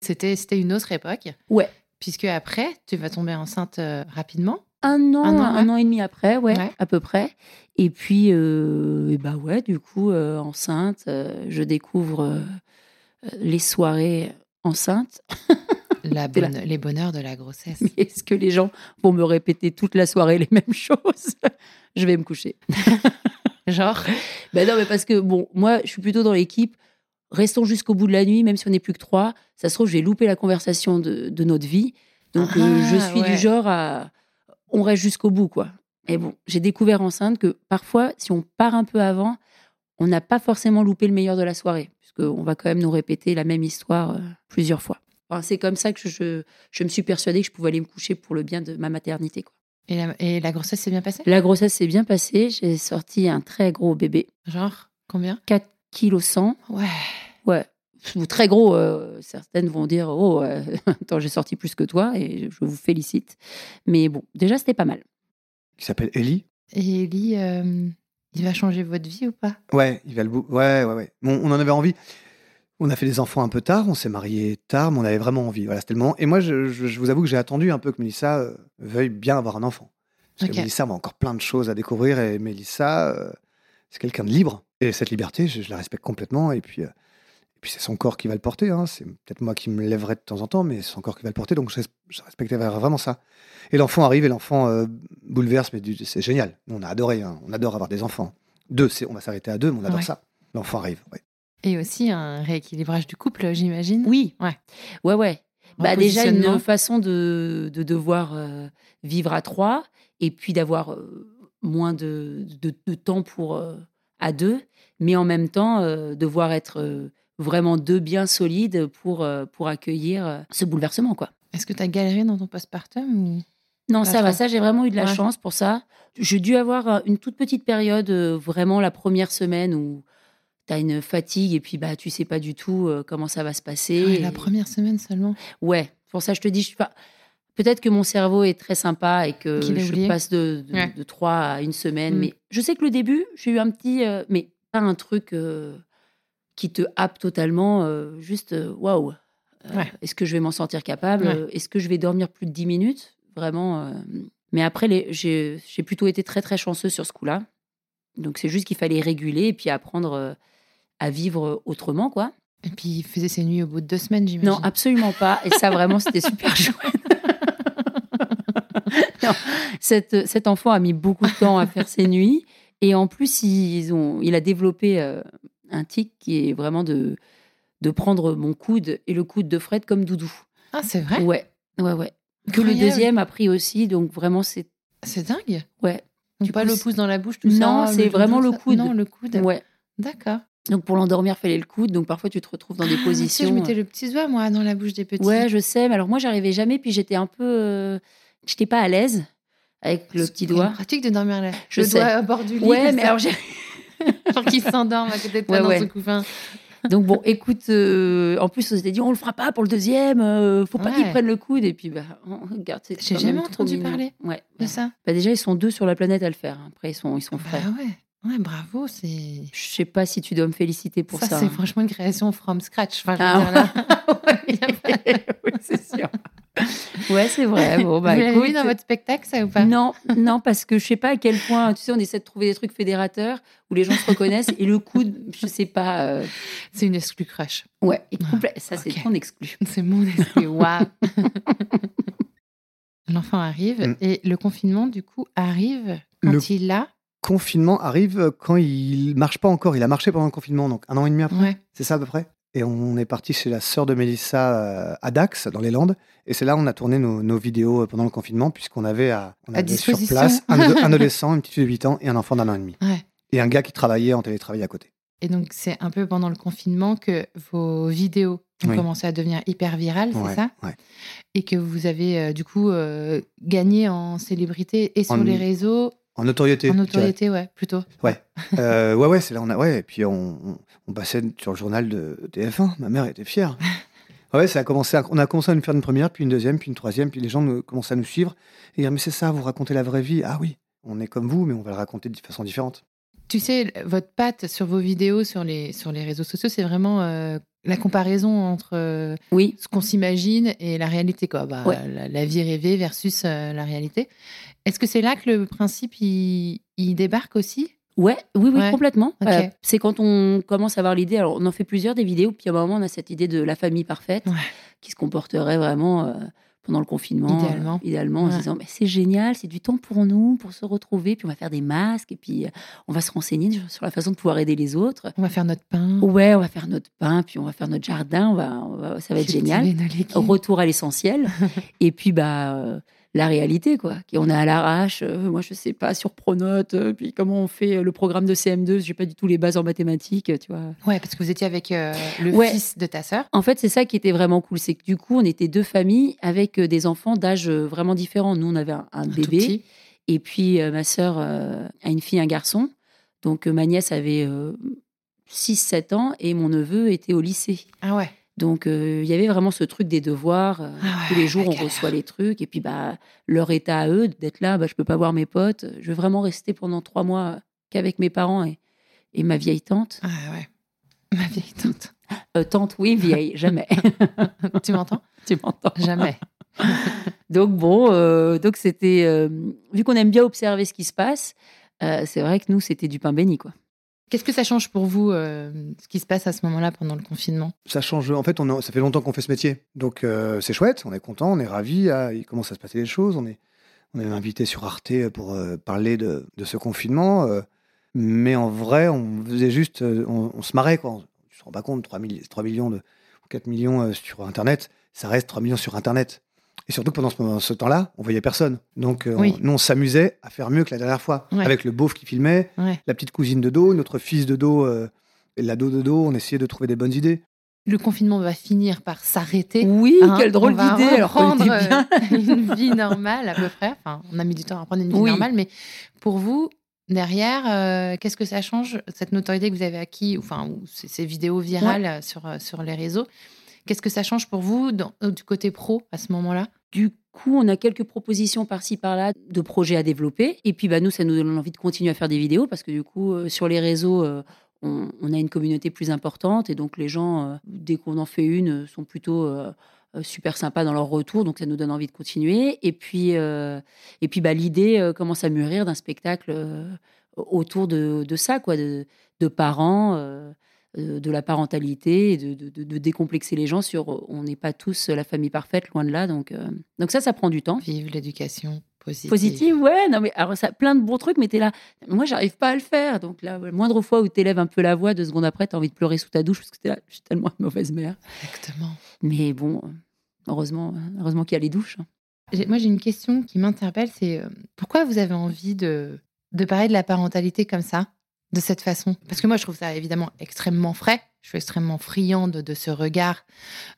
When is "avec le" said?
199.81-200.25, 411.45-411.71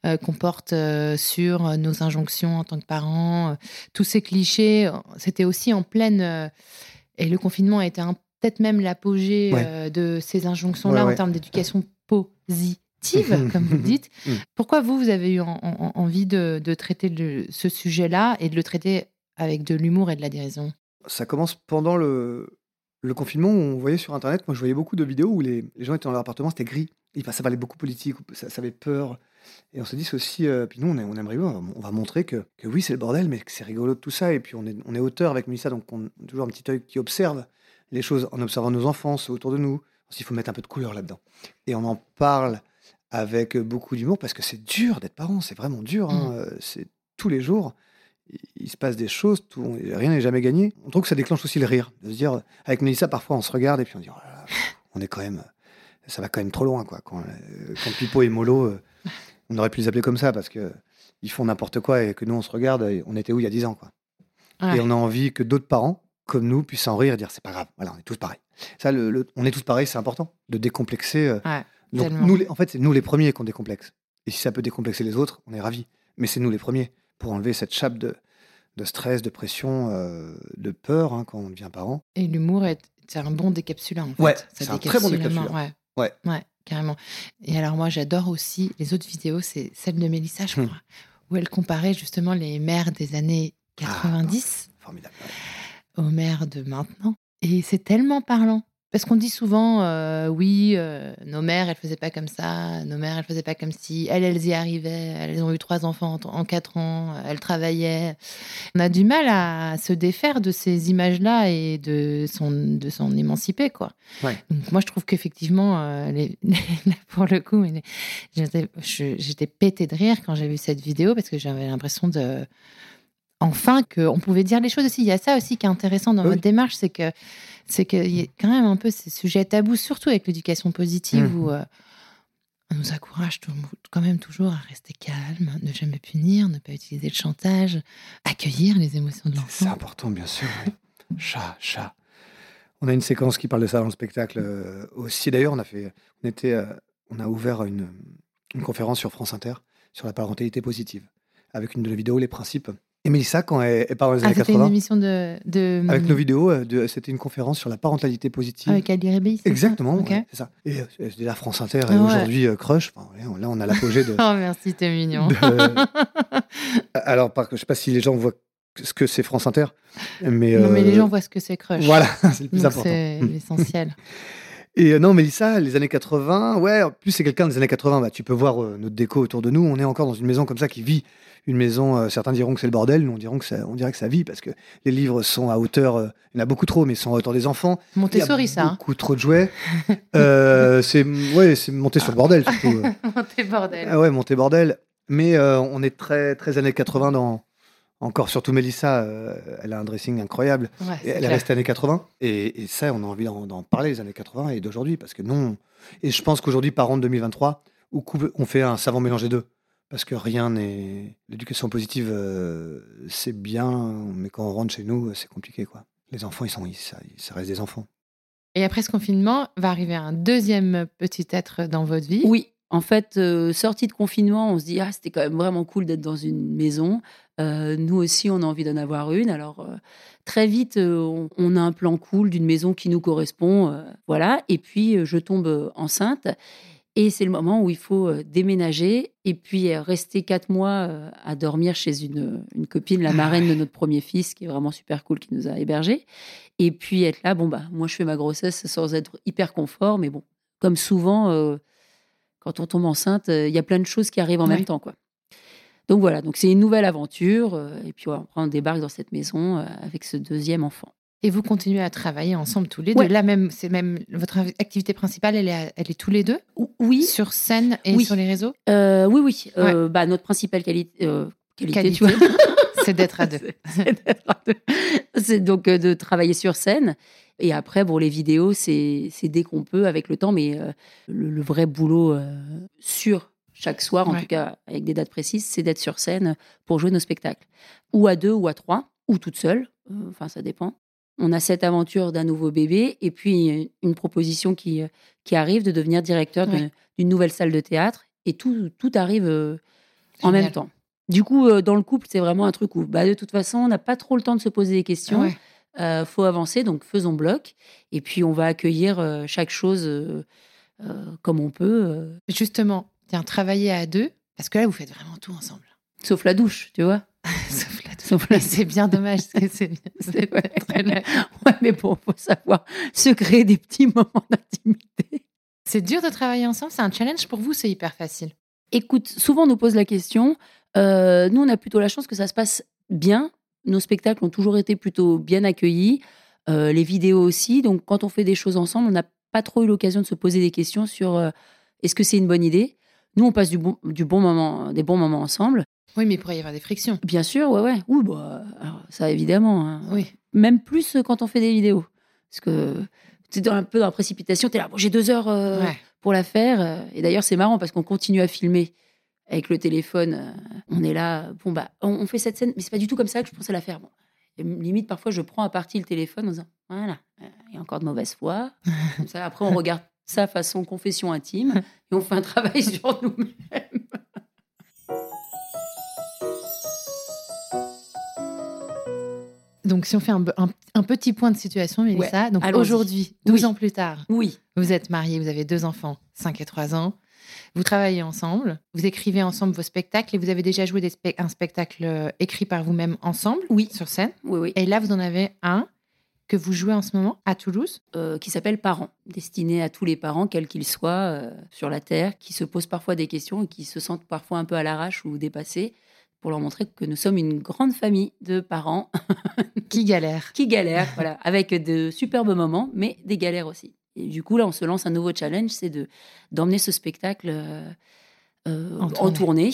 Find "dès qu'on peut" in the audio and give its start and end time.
279.25-279.87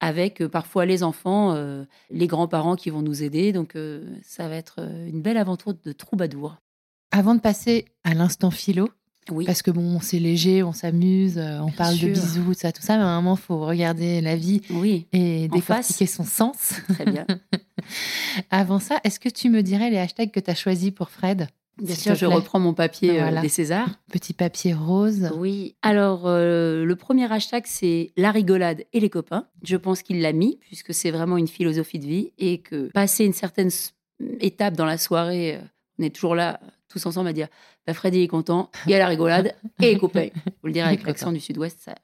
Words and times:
avec 0.00 0.40
euh, 0.40 0.48
parfois 0.48 0.86
les 0.86 1.02
enfants, 1.02 1.52
euh, 1.54 1.84
les 2.10 2.26
grands-parents 2.26 2.74
qui 2.76 2.90
vont 2.90 3.02
nous 3.02 3.22
aider. 3.22 3.52
Donc, 3.52 3.76
ça 4.22 4.48
va 4.48 4.56
être 4.56 4.80
une 5.06 5.20
belle 5.22 5.36
aventure 5.36 5.74
de 5.74 5.92
troubadour. 5.92 6.56
Avant 7.12 7.34
de 7.34 7.40
passer 7.40 7.84
à 8.02 8.14
l'instant 8.14 8.50
philo, 8.50 8.88
Oui, 9.30 9.44
parce 9.44 9.62
que 9.62 9.70
bon, 9.70 10.00
c'est 10.00 10.18
léger, 10.18 10.62
on 10.62 10.72
s'amuse, 10.72 11.38
on 11.38 11.66
Bien 11.66 11.74
parle 11.76 11.98
de 11.98 12.08
bisous, 12.08 12.54
ça, 12.54 12.72
tout 12.72 12.82
ça, 12.82 12.96
mais 12.96 13.04
à 13.04 13.06
un 13.08 13.20
moment, 13.20 13.36
il 13.36 13.42
faut 13.42 13.64
regarder 13.64 14.20
la 14.20 14.36
vie 14.36 14.62
oui, 14.70 15.06
et 15.12 15.48
décortiquer 15.48 16.06
son 16.06 16.24
sens. 16.24 16.74
très 16.94 17.04
bien. 17.04 17.26
Avant 18.50 18.80
ça, 18.80 19.00
est-ce 19.04 19.20
que 19.20 19.28
tu 19.28 19.50
me 19.50 19.62
dirais 19.62 19.90
les 19.90 19.98
hashtags 19.98 20.30
que 20.30 20.40
tu 20.40 20.50
as 20.50 20.54
choisis 20.54 20.90
pour 20.90 21.10
Fred? 21.10 21.48
Bien 21.78 21.94
sûr, 21.94 22.14
je 22.14 22.24
reprends 22.26 22.58
mon 22.58 22.72
papier 22.72 23.18
euh, 23.18 23.22
Voilà. 23.22 23.42
des 23.42 23.48
Césars. 23.48 23.88
Petit 24.10 24.32
papier 24.32 24.72
rose. 24.72 25.30
Oui. 25.36 25.76
Alors, 25.82 26.22
euh, 26.26 26.84
le 26.84 26.96
premier 26.96 27.30
hashtag, 27.30 27.64
c'est 27.66 28.12
la 28.16 28.30
rigolade 28.30 28.84
et 28.92 29.00
les 29.00 29.10
copains. 29.10 29.46
Je 29.62 29.76
pense 29.76 30.02
qu'il 30.02 30.20
l'a 30.22 30.32
mis, 30.32 30.56
puisque 30.62 30.94
c'est 30.94 31.10
vraiment 31.10 31.36
une 31.36 31.48
philosophie 31.48 31.98
de 31.98 32.06
vie 32.06 32.32
et 32.38 32.58
que 32.62 32.90
passer 32.92 33.24
une 33.24 33.34
certaine 33.34 33.70
étape 34.40 34.74
dans 34.74 34.86
la 34.86 34.96
soirée, 34.96 35.56
euh, 35.56 35.60
on 35.98 36.04
est 36.04 36.14
toujours 36.14 36.34
là, 36.34 36.60
tous 36.88 37.04
ensemble, 37.04 37.28
à 37.28 37.32
dire 37.34 37.48
bah, 37.86 37.92
Freddy 37.92 38.22
est 38.22 38.28
content, 38.28 38.70
il 38.86 38.92
y 38.92 38.94
a 38.94 38.98
la 38.98 39.06
rigolade 39.06 39.54
et 39.82 39.92
les 39.92 39.98
copains. 39.98 40.28
Faut 40.62 40.66
le 40.68 40.72
dire 40.72 40.86
avec 40.86 41.04
l'accent 41.04 41.30
du 41.32 41.40
sud-ouest, 41.40 41.78
ça, 41.84 41.94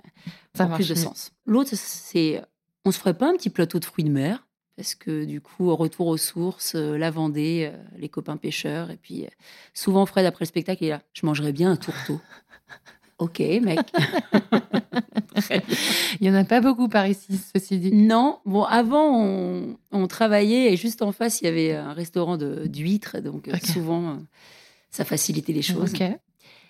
Ça 0.54 0.64
a 0.64 0.66
plus 0.68 0.88
de 0.88 0.94
sens. 0.94 1.32
L'autre, 1.46 1.70
c'est 1.74 2.42
on 2.84 2.90
se 2.90 2.98
ferait 2.98 3.14
pas 3.14 3.28
un 3.28 3.34
petit 3.34 3.50
plateau 3.50 3.78
de 3.78 3.84
fruits 3.84 4.04
de 4.04 4.10
mer? 4.10 4.46
Parce 4.76 4.94
que 4.94 5.24
du 5.24 5.40
coup, 5.40 5.74
retour 5.76 6.06
aux 6.06 6.16
sources, 6.16 6.74
euh, 6.74 6.96
la 6.96 7.10
Vendée, 7.10 7.70
euh, 7.72 7.76
les 7.98 8.08
copains 8.08 8.36
pêcheurs, 8.36 8.90
et 8.90 8.96
puis 8.96 9.24
euh, 9.24 9.28
souvent 9.74 10.06
Fred 10.06 10.24
après 10.26 10.44
le 10.44 10.48
spectacle, 10.48 10.84
il 10.84 10.86
est 10.86 10.90
là, 10.90 11.02
je 11.12 11.26
mangerais 11.26 11.52
bien 11.52 11.72
un 11.72 11.76
tourteau. 11.76 12.20
ok, 13.18 13.38
mec. 13.62 13.80
Il 16.20 16.26
y 16.26 16.30
en 16.30 16.34
a 16.34 16.44
pas 16.44 16.60
beaucoup 16.60 16.88
par 16.88 17.06
ici, 17.06 17.38
ceci 17.54 17.78
dit. 17.78 17.92
non, 17.92 18.38
bon, 18.44 18.64
avant 18.64 19.18
on, 19.18 19.76
on 19.90 20.06
travaillait 20.06 20.72
et 20.72 20.76
juste 20.76 21.02
en 21.02 21.10
face 21.12 21.40
il 21.40 21.44
y 21.44 21.48
avait 21.48 21.74
un 21.74 21.92
restaurant 21.94 22.36
de- 22.36 22.66
d'huîtres, 22.66 23.18
donc 23.20 23.50
souvent 23.64 24.18
ça 24.90 25.04
facilitait 25.04 25.52
les 25.52 25.62
choses. 25.62 25.92
Ok. 25.94 26.02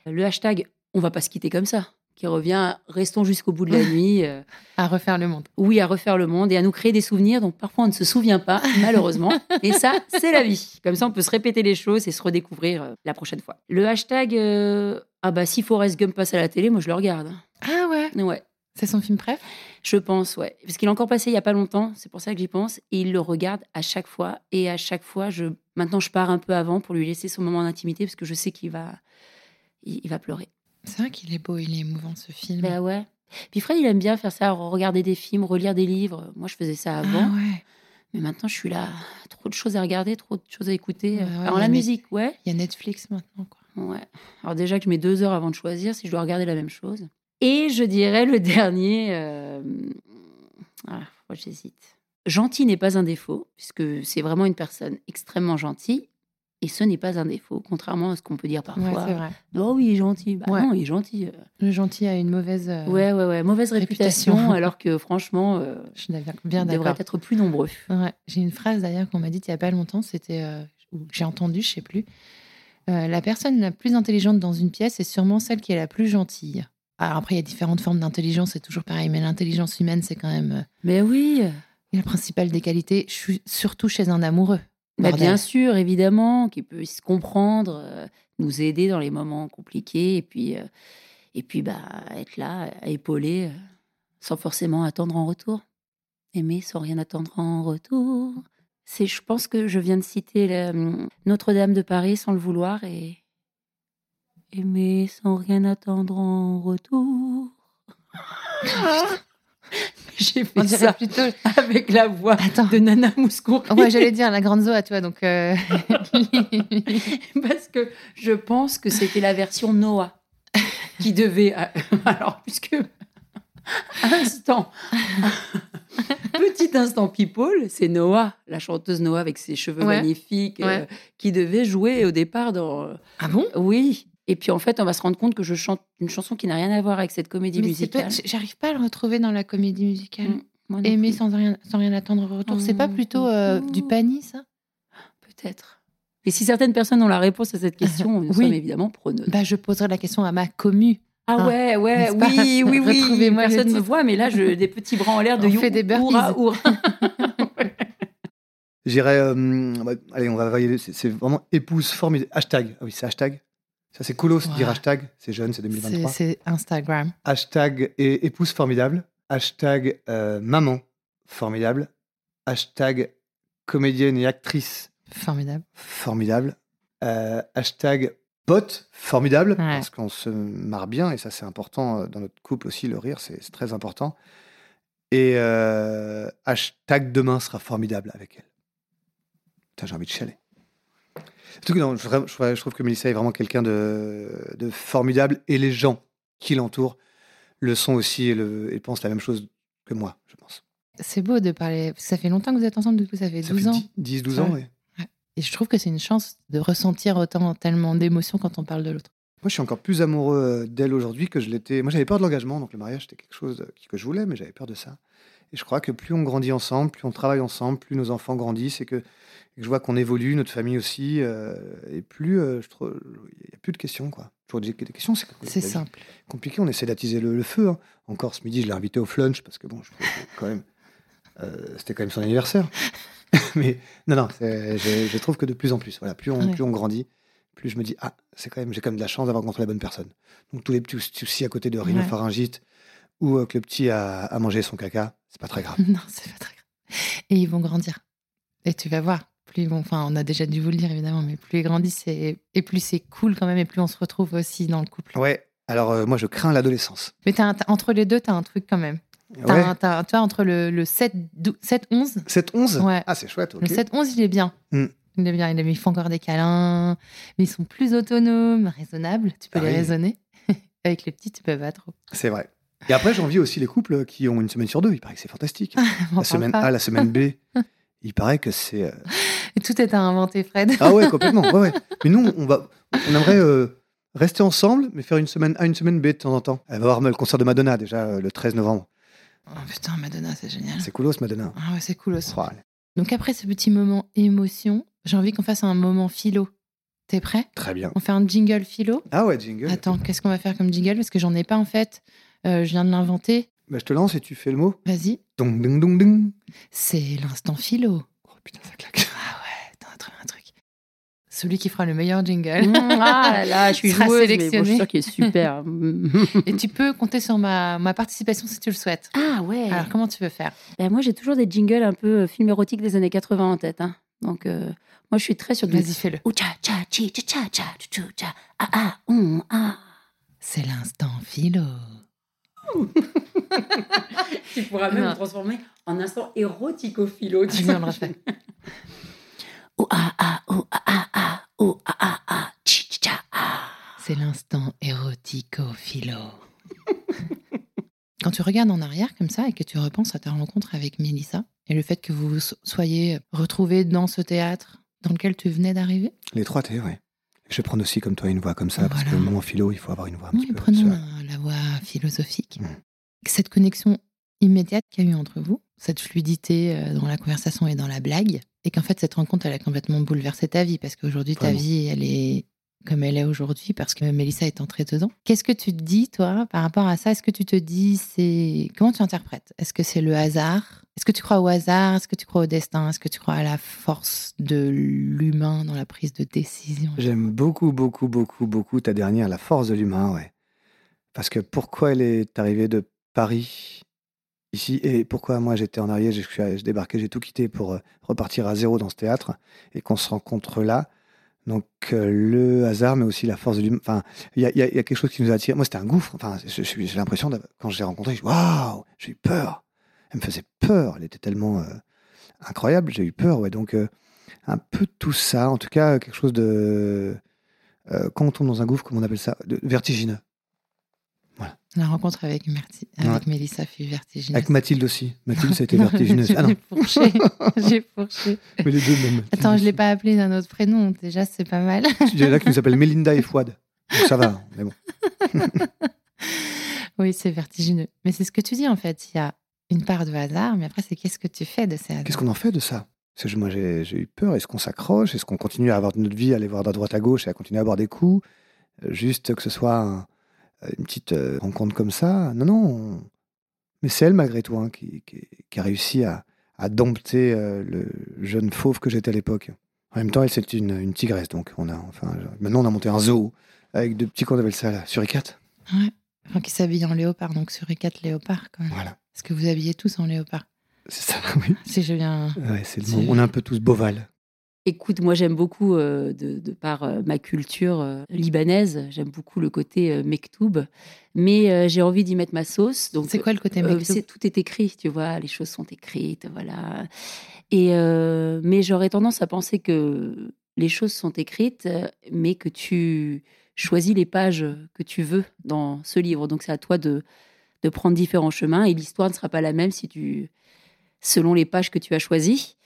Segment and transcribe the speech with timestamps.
[0.06, 3.72] Le hashtag, on va pas se quitter comme ça, qui revient, restons jusqu'au bout de
[3.72, 4.24] la nuit.
[4.24, 4.42] euh,
[4.76, 5.48] À refaire le monde.
[5.56, 7.92] oui, à refaire le monde et à nous créer des souvenirs dont parfois on ne
[7.92, 9.32] se souvient pas, malheureusement.
[9.62, 10.78] et ça, c'est la vie.
[10.84, 13.56] Comme ça, on peut se répéter les choses et se redécouvrir euh, la prochaine fois.
[13.68, 16.94] Le hashtag, euh, ah bah si Forrest Gump passe à la télé, moi je le
[16.94, 17.32] regarde.
[17.62, 18.42] Ah ouais Ouais,
[18.74, 19.38] C'est son film préf?
[19.82, 20.56] Je pense, ouais.
[20.64, 22.48] Parce qu'il est encore passé il y a pas longtemps, c'est pour ça que j'y
[22.48, 22.78] pense.
[22.92, 24.38] Et il le regarde à chaque fois.
[24.52, 25.46] Et à chaque fois, je
[25.76, 28.34] maintenant je pars un peu avant pour lui laisser son moment d'intimité parce que je
[28.34, 28.92] sais qu'il va,
[29.82, 30.48] il, il va pleurer.
[30.84, 32.60] C'est vrai qu'il est beau, il est émouvant ce film.
[32.60, 33.04] Bah ouais.
[33.50, 36.32] Puis Fred, il aime bien faire ça, regarder des films, relire des livres.
[36.36, 37.34] Moi, je faisais ça ah avant.
[37.34, 37.64] ouais.
[38.14, 38.88] Mais maintenant, je suis là.
[39.30, 41.16] Trop de choses à regarder, trop de choses à écouter.
[41.16, 42.34] Ouais, ouais, Alors, la musique, ouais.
[42.44, 43.84] Il y a Netflix maintenant, quoi.
[43.84, 44.04] Ouais.
[44.42, 46.54] Alors, déjà que je mets deux heures avant de choisir si je dois regarder la
[46.54, 47.08] même chose.
[47.40, 49.14] Et je dirais le dernier.
[49.14, 49.62] Euh...
[50.86, 51.00] Ah,
[51.32, 51.96] j'hésite.
[52.26, 56.08] Gentil n'est pas un défaut, puisque c'est vraiment une personne extrêmement gentille.
[56.64, 59.04] Et ce n'est pas un défaut, contrairement à ce qu'on peut dire Ouais, parfois.
[59.14, 59.30] vrai.
[59.56, 60.36] oh oui, il est gentil.
[60.36, 60.62] Bah Ouais.
[60.62, 61.26] non, il est gentil.
[61.26, 61.30] euh.
[61.58, 62.70] Le gentil a une mauvaise.
[62.70, 63.42] euh, Ouais, ouais, ouais.
[63.42, 64.52] Mauvaise réputation, réputation.
[64.56, 67.68] alors que franchement, euh, Je suis d'accord- bien on devrait être plus nombreux.
[67.90, 68.12] Ouais.
[68.28, 70.42] J'ai une phrase d'ailleurs qu'on m'a dite il y a pas longtemps, c'était.
[70.44, 70.62] euh,
[71.12, 72.04] j'ai entendu, je sais plus.
[72.90, 75.86] Euh, la personne la plus intelligente dans une pièce est sûrement celle qui est la
[75.88, 76.64] plus gentille.
[76.98, 80.14] Alors après, il y a différentes formes d'intelligence, c'est toujours pareil, mais l'intelligence humaine, c'est
[80.14, 81.42] quand même Mais oui.
[81.92, 83.06] la principale des qualités,
[83.46, 84.60] surtout chez un amoureux.
[84.98, 88.06] Bah, bien sûr, évidemment, qu'il peut se comprendre, euh,
[88.38, 90.64] nous aider dans les moments compliqués, et puis, euh,
[91.34, 91.80] et puis bah,
[92.10, 93.58] être là, à épauler, euh,
[94.20, 95.62] sans forcément attendre en retour.
[96.34, 98.34] Aimer sans rien attendre en retour.
[98.84, 102.38] C'est, je pense que je viens de citer la, hum, Notre-Dame de Paris sans le
[102.38, 103.24] vouloir, et
[104.52, 107.48] aimer sans rien attendre en retour.
[110.18, 111.22] J'ai fait ça plutôt.
[111.56, 112.66] avec la voix Attends.
[112.66, 113.62] de Nana Mouskouri.
[113.72, 115.16] Ouais, j'allais dire la grande Zoa, tu vois, donc.
[115.22, 115.54] euh,
[117.42, 120.14] Parce que je pense que c'était la version Noah.
[121.00, 121.54] qui devait.
[122.04, 122.76] Alors, puisque.
[124.02, 124.70] Instant.
[126.32, 129.96] Petit instant people, c'est Noah, la chanteuse Noah avec ses cheveux Ouais.
[129.98, 130.84] magnifiques, euh,
[131.16, 132.90] qui devait jouer au départ dans.
[133.18, 133.46] Ah bon?
[133.54, 134.08] Oui.
[134.32, 136.46] Et puis en fait, on va se rendre compte que je chante une chanson qui
[136.46, 138.04] n'a rien à voir avec cette comédie Mais musicale.
[138.08, 140.28] pas- j'arrive pas à le retrouver dans la comédie musicale.
[140.28, 142.58] Mm, non Aimer sans rien, sans rien attendre en retour.
[142.58, 144.42] C'est pas plutôt euh, du panier, ça?
[145.20, 145.82] Peut-être.
[146.24, 148.44] Et si certaines personnes ont la réponse à cette question, nous Oui.
[148.44, 149.26] sommes évidemment preneurs.
[149.28, 150.98] Bah, je poserai la question à ma commu.
[151.26, 153.30] Ah Hein, ouais, ouais, oui, oui, oui.
[153.36, 155.60] Personne ne me voit, mais là, je, des petits bras en l'air de On you-
[155.60, 156.14] fait des burpees.
[156.14, 156.34] hurrah.
[158.86, 159.18] J'irais.
[159.18, 160.78] euh, bah, allez, on va varier.
[160.78, 162.30] C'est c'est vraiment épouse formidable.
[162.34, 162.76] Hashtag.
[162.80, 163.40] Ah oui, c'est hashtag.
[163.92, 165.08] Ça, c'est coolos de dire hashtag.
[165.18, 166.10] C'est jeune, c'est C'est 2023.
[166.10, 167.12] c'est Instagram.
[167.24, 169.04] Hashtag et épouse formidable.
[169.28, 170.80] Hashtag euh, maman
[171.26, 171.88] formidable.
[172.46, 173.12] Hashtag
[173.66, 175.62] comédienne et actrice Formidable.
[175.74, 176.56] formidable.
[177.04, 178.14] Euh, hashtag
[178.46, 179.50] pote formidable.
[179.52, 179.56] Ouais.
[179.56, 182.88] Parce qu'on se marre bien et ça, c'est important euh, dans notre couple aussi.
[182.88, 184.16] Le rire, c'est c'est très important.
[185.10, 188.44] Et euh, hashtag demain sera formidable avec elle.
[189.76, 190.38] Putain, j'ai envie de chialer.
[191.54, 194.70] Surtout que non, je, vra- je- je trouve que Mélissa est vraiment quelqu'un de, de
[194.70, 196.02] formidable et les gens
[196.40, 196.96] qui l'entourent
[197.60, 199.48] le sont aussi et, le, et pensent la même chose
[199.84, 200.64] que moi, je pense.
[201.00, 201.92] C'est beau de parler.
[201.96, 203.82] Ça fait longtemps que vous êtes ensemble, du coup, ça fait Ça 12 fait ans.
[203.96, 204.44] 10, 12 Ouais.
[204.44, 204.64] ans, oui.
[205.36, 208.82] Et je trouve que c'est une chance de ressentir autant, tellement d'émotions quand on parle
[208.82, 209.10] de l'autre.
[209.42, 211.80] Moi, je suis encore plus amoureux euh, d'elle aujourd'hui que je l'étais.
[211.82, 214.26] Moi, j'avais peur de l'engagement, donc le mariage, c'était quelque chose euh, que je voulais,
[214.26, 214.98] mais j'avais peur de ça.
[215.52, 218.36] Et je crois que plus on grandit ensemble, plus on travaille ensemble, plus nos enfants
[218.36, 219.02] grandissent et que
[219.56, 221.54] je vois qu'on évolue, notre famille aussi, euh,
[221.90, 224.30] et plus euh, je trouve, il n'y a plus de questions, quoi.
[224.46, 226.00] Toujours des, des questions, c'est C'est vie simple.
[226.28, 226.60] compliqué.
[226.60, 227.68] On essaie d'attiser le, le feu.
[227.68, 227.78] hein.
[228.06, 229.90] Encore ce midi, je l'ai invité au flunch parce que bon, je
[230.36, 230.62] quand même,
[231.42, 232.68] euh, c'était quand même son anniversaire.
[233.54, 236.40] Mais non, non, c'est- je, je trouve que de plus en plus, voilà, plus on,
[236.46, 236.50] Ouais.
[236.52, 237.06] plus on grandit,
[237.54, 239.42] plus je me dis ah, c'est quand même, j'ai quand même de la chance d'avoir
[239.42, 240.08] rencontré la bonne personne.
[240.52, 242.62] Donc tous les petits soucis à côté de rhinopharyngite
[243.20, 245.76] ou euh, que le petit a, a mangé son caca, c'est pas très grave.
[245.88, 246.98] Non, c'est pas très grave.
[247.30, 248.00] Et ils vont grandir.
[248.66, 249.31] Et tu vas voir.
[249.52, 252.38] Plus enfin, on a déjà dû vous le dire évidemment, mais plus ils grandissent et,
[252.54, 255.18] et plus c'est cool quand même, et plus on se retrouve aussi dans le couple.
[255.18, 255.44] Ouais.
[255.68, 257.12] Alors euh, moi, je crains l'adolescence.
[257.26, 258.98] Mais t'as un- t'as- entre les deux, tu as un truc quand même.
[259.46, 259.74] T'as Ouais.
[259.78, 263.02] t'as- tu vois, entre le, le 7, 12 7, 11, 7-11 Ouais.
[263.06, 264.52] Ah, c'est chouette, le 7, 11, il est bien.
[264.72, 264.86] Mm.
[265.18, 266.96] Il est bien, il est- ils font encore des câlins,
[267.38, 269.32] mais ils sont plus autonomes, raisonnables.
[269.40, 269.76] Tu peux Ah les oui.
[269.76, 270.18] raisonner.
[270.84, 271.92] Avec les petits, tu peux pas trop.
[272.12, 272.48] C'est vrai.
[272.88, 274.92] Et après, j'envie aussi les couples qui ont une semaine sur deux.
[274.92, 275.76] Il paraît que c'est fantastique.
[276.16, 276.60] La semaine pas.
[276.60, 277.32] A, la semaine B.
[278.04, 278.92] Il paraît que c'est.
[279.56, 280.72] Et tout est à inventer, Fred.
[280.80, 281.42] Ah ouais, complètement.
[281.42, 281.72] Ouais, ouais.
[282.04, 283.82] Mais nous, on, va, on aimerait euh,
[284.14, 286.60] rester ensemble, mais faire une semaine A, une semaine B de temps en temps.
[286.68, 288.88] Elle va voir le concert de Madonna déjà euh, le 13 novembre.
[289.48, 290.80] Oh, putain, Madonna, c'est génial.
[290.80, 291.52] C'est coolos, Madonna.
[291.56, 292.32] Ah ouais, c'est cool aussi.
[292.36, 292.42] Oh.
[292.96, 296.48] Donc après ce petit moment émotion, j'ai envie qu'on fasse un moment philo.
[297.08, 297.46] T'es prêt?
[297.54, 297.90] Très bien.
[297.94, 299.02] On fait un jingle philo?
[299.10, 299.68] Ah ouais, jingle.
[299.68, 300.96] Attends, qu'est-ce qu'on va faire comme jingle?
[300.96, 302.02] Parce que j'en ai pas en fait.
[302.46, 303.50] Euh, je viens de l'inventer.
[303.68, 304.74] Bah, je te lance et tu fais le mot.
[304.86, 305.20] Vas-y.
[305.38, 306.30] Dong, dong, dong, dong.
[306.70, 308.02] C'est l'instant philo.
[308.28, 309.06] Oh putain, ça claque.
[309.16, 310.44] Ah ouais, t'en as trouvé un truc.
[311.34, 312.68] Celui qui fera le meilleur jingle.
[312.68, 315.64] Mmh, ah là là, je suis joueuse, mais bon, je suis sûre qu'il est super.
[316.46, 319.08] Et tu peux compter sur ma, ma participation si tu le souhaites.
[319.14, 319.70] ah ouais.
[319.70, 320.52] Alors comment tu veux faire?
[320.78, 323.56] Ben, moi, j'ai toujours des jingles un peu euh, film érotique des années 80 en
[323.56, 323.80] tête.
[323.80, 323.96] hein.
[324.20, 324.66] Donc, euh,
[325.10, 325.68] moi, je suis très sur.
[325.68, 326.18] Vas-y, fais-le.
[328.58, 328.96] Ah, ah,
[329.50, 329.76] ah.
[330.38, 331.62] C'est l'instant philo.
[334.54, 337.46] Tu pourras même le transformer en instant érotico-philo.
[337.46, 338.14] Refait.
[338.26, 338.32] Ouh, ah,
[343.98, 346.18] C'est l'instant érotico-philo.
[348.22, 350.98] Quand tu regardes en arrière comme ça et que tu repenses à ta rencontre avec
[350.98, 355.48] Mélissa et le fait que vous so- soyez retrouvés dans ce théâtre dans lequel tu
[355.50, 357.00] venais d'arriver, Les trois T, ouais.
[357.50, 359.90] Je prendre aussi comme toi une voix comme ça, parce que moment philo, il faut
[359.92, 360.62] avoir une voix un oui, petit peu.
[360.62, 360.96] prenons
[361.28, 361.52] la, voie
[361.82, 362.58] philosophique.
[362.60, 362.66] Mm.
[363.26, 363.98] Cette connexion
[364.42, 367.86] immédiate qu'il y a eu entre vous, cette fluidité euh, dans la conversation et dans
[367.86, 371.36] la blague, et qu'en fait cette rencontre elle a complètement bouleversé ta vie parce qu'aujourd'hui
[371.36, 372.44] ta vie elle est
[372.84, 375.10] comme elle est aujourd'hui parce que Mélissa est entrée dedans.
[375.24, 377.12] Qu'est-ce que tu te dis toi par rapport à ça?
[377.12, 379.52] Est-ce que tu te dis c'est comment tu interprètes?
[379.58, 380.82] Est-ce que c'est le hasard?
[380.96, 381.96] Est-ce que tu crois au hasard?
[381.96, 382.88] Est-ce que tu crois au destin?
[382.88, 386.90] Est-ce que tu crois à la force de l'humain dans la prise de décision?
[386.98, 390.32] J'aime beaucoup, beaucoup, beaucoup, beaucoup ta dernière, la force de l'humain, ouais.
[391.14, 392.84] Parce que pourquoi elle est arrivée de
[393.14, 393.82] Paris
[394.52, 398.46] ici et pourquoi moi j'étais en Ariège, je débarquais, j'ai tout quitté pour euh, repartir
[398.46, 399.32] à zéro dans ce théâtre
[399.74, 400.88] et qu'on se rencontre là.
[401.46, 403.78] Donc euh, le hasard, mais aussi la force l'humain.
[403.80, 404.02] Enfin,
[404.36, 405.56] il y a, a- a quelque chose qui nous attire.
[405.56, 406.14] Moi, c'était un gouffre.
[406.14, 409.64] Enfin, j'ai l'impression quand je l'ai rencontrée, je waouh, j'ai eu peur.
[410.10, 410.94] Elle me faisait peur.
[410.98, 411.64] Elle était tellement euh,
[412.46, 412.92] incroyable.
[412.92, 413.50] J'ai eu peur, ouais.
[413.50, 413.74] Donc
[414.46, 417.16] un peu tout ça, en tout cas quelque chose de
[418.14, 420.18] quand on tombe dans un gouffre, comment on appelle ça, de vertigineux.
[421.74, 422.42] La rencontre avec,
[422.98, 423.20] avec Ouais.
[423.26, 424.36] Mélissa fut vertigineuse.
[424.36, 425.14] Avec Mathilde aussi.
[425.26, 426.34] Mathilde, ça a été vertigineuse.
[426.36, 427.12] Ah non, J'ai fourché.
[427.68, 428.38] J'ai fourché.
[428.62, 429.22] mais les deux même.
[429.32, 430.92] Attends, je l'ai pas appelé d'un autre prénom.
[431.00, 431.84] Déjà, c'est pas mal.
[432.12, 433.46] Il y en a qui nous s'appellent Mélinda et Fouad.
[433.90, 434.72] Donc ça va, mais bon.
[436.98, 437.86] Oui, c'est vertigineux.
[438.04, 439.08] Mais c'est ce que tu dis en fait.
[439.12, 439.34] Il y a
[439.70, 442.04] une part de hasard, mais après, c'est qu'est-ce que tu fais de ces hasards?
[442.04, 442.86] Qu'est-ce qu'on en fait de ça?
[443.16, 444.36] Parce que moi, j'ai eu peur.
[444.36, 445.14] Est-ce qu'on s'accroche?
[445.14, 447.26] Est-ce qu'on continue à avoir de notre vie, à aller voir de droite à gauche
[447.26, 448.26] et à continuer à avoir des coups?
[448.84, 450.06] Euh, Juste que ce soit un-
[450.78, 452.64] une petite euh, rencontre comme ça Non, non.
[452.66, 453.04] on-
[453.82, 456.24] Mais c'est elle, malgré tout, hein, qui, qui- qui a réussi à,
[456.58, 457.88] à dompter euh, le
[458.24, 459.50] jeune fauve que j'étais à l'époque.
[459.94, 461.28] En même temps, elle, c'est une, une tigresse.
[461.28, 463.32] Donc, on a, enfin, maintenant, on a monté un zoo
[463.74, 465.38] avec de petits, qu'on appelle ça, là, suricates.
[465.74, 465.90] Ouais.
[466.28, 468.72] Enfin, qui s'habille en léopard, donc sur quatre léopards quand même.
[468.72, 468.96] Voilà.
[469.12, 470.46] Parce que vous habillez tous en léopard.
[470.86, 471.54] C'est ça, oui.
[471.66, 472.28] Si je viens.
[472.48, 473.04] Ouais, c'est le mot.
[473.08, 474.08] On est un peu tous boval.
[474.64, 479.40] Écoute, moi j'aime beaucoup, euh, de, de par euh, ma culture euh, libanaise, j'aime beaucoup
[479.40, 480.66] le côté mektoub,
[481.16, 482.92] mais j'ai envie d'y mettre ma sauce.
[482.92, 484.02] Donc, C'est quoi le côté mektoub?
[484.06, 486.86] Tout est écrit, tu vois, les choses sont écrites, voilà.
[487.50, 487.70] Et,
[488.42, 491.68] mais j'aurais tendance à penser que les choses sont écrites,
[492.12, 493.24] mais que tu
[493.56, 496.28] choisis les pages que tu veux dans ce livre.
[496.28, 497.02] Donc c'est à toi de,
[497.62, 500.30] de prendre différents chemins et l'histoire ne sera pas la même si tu,
[501.00, 502.56] selon les pages que tu as choisies.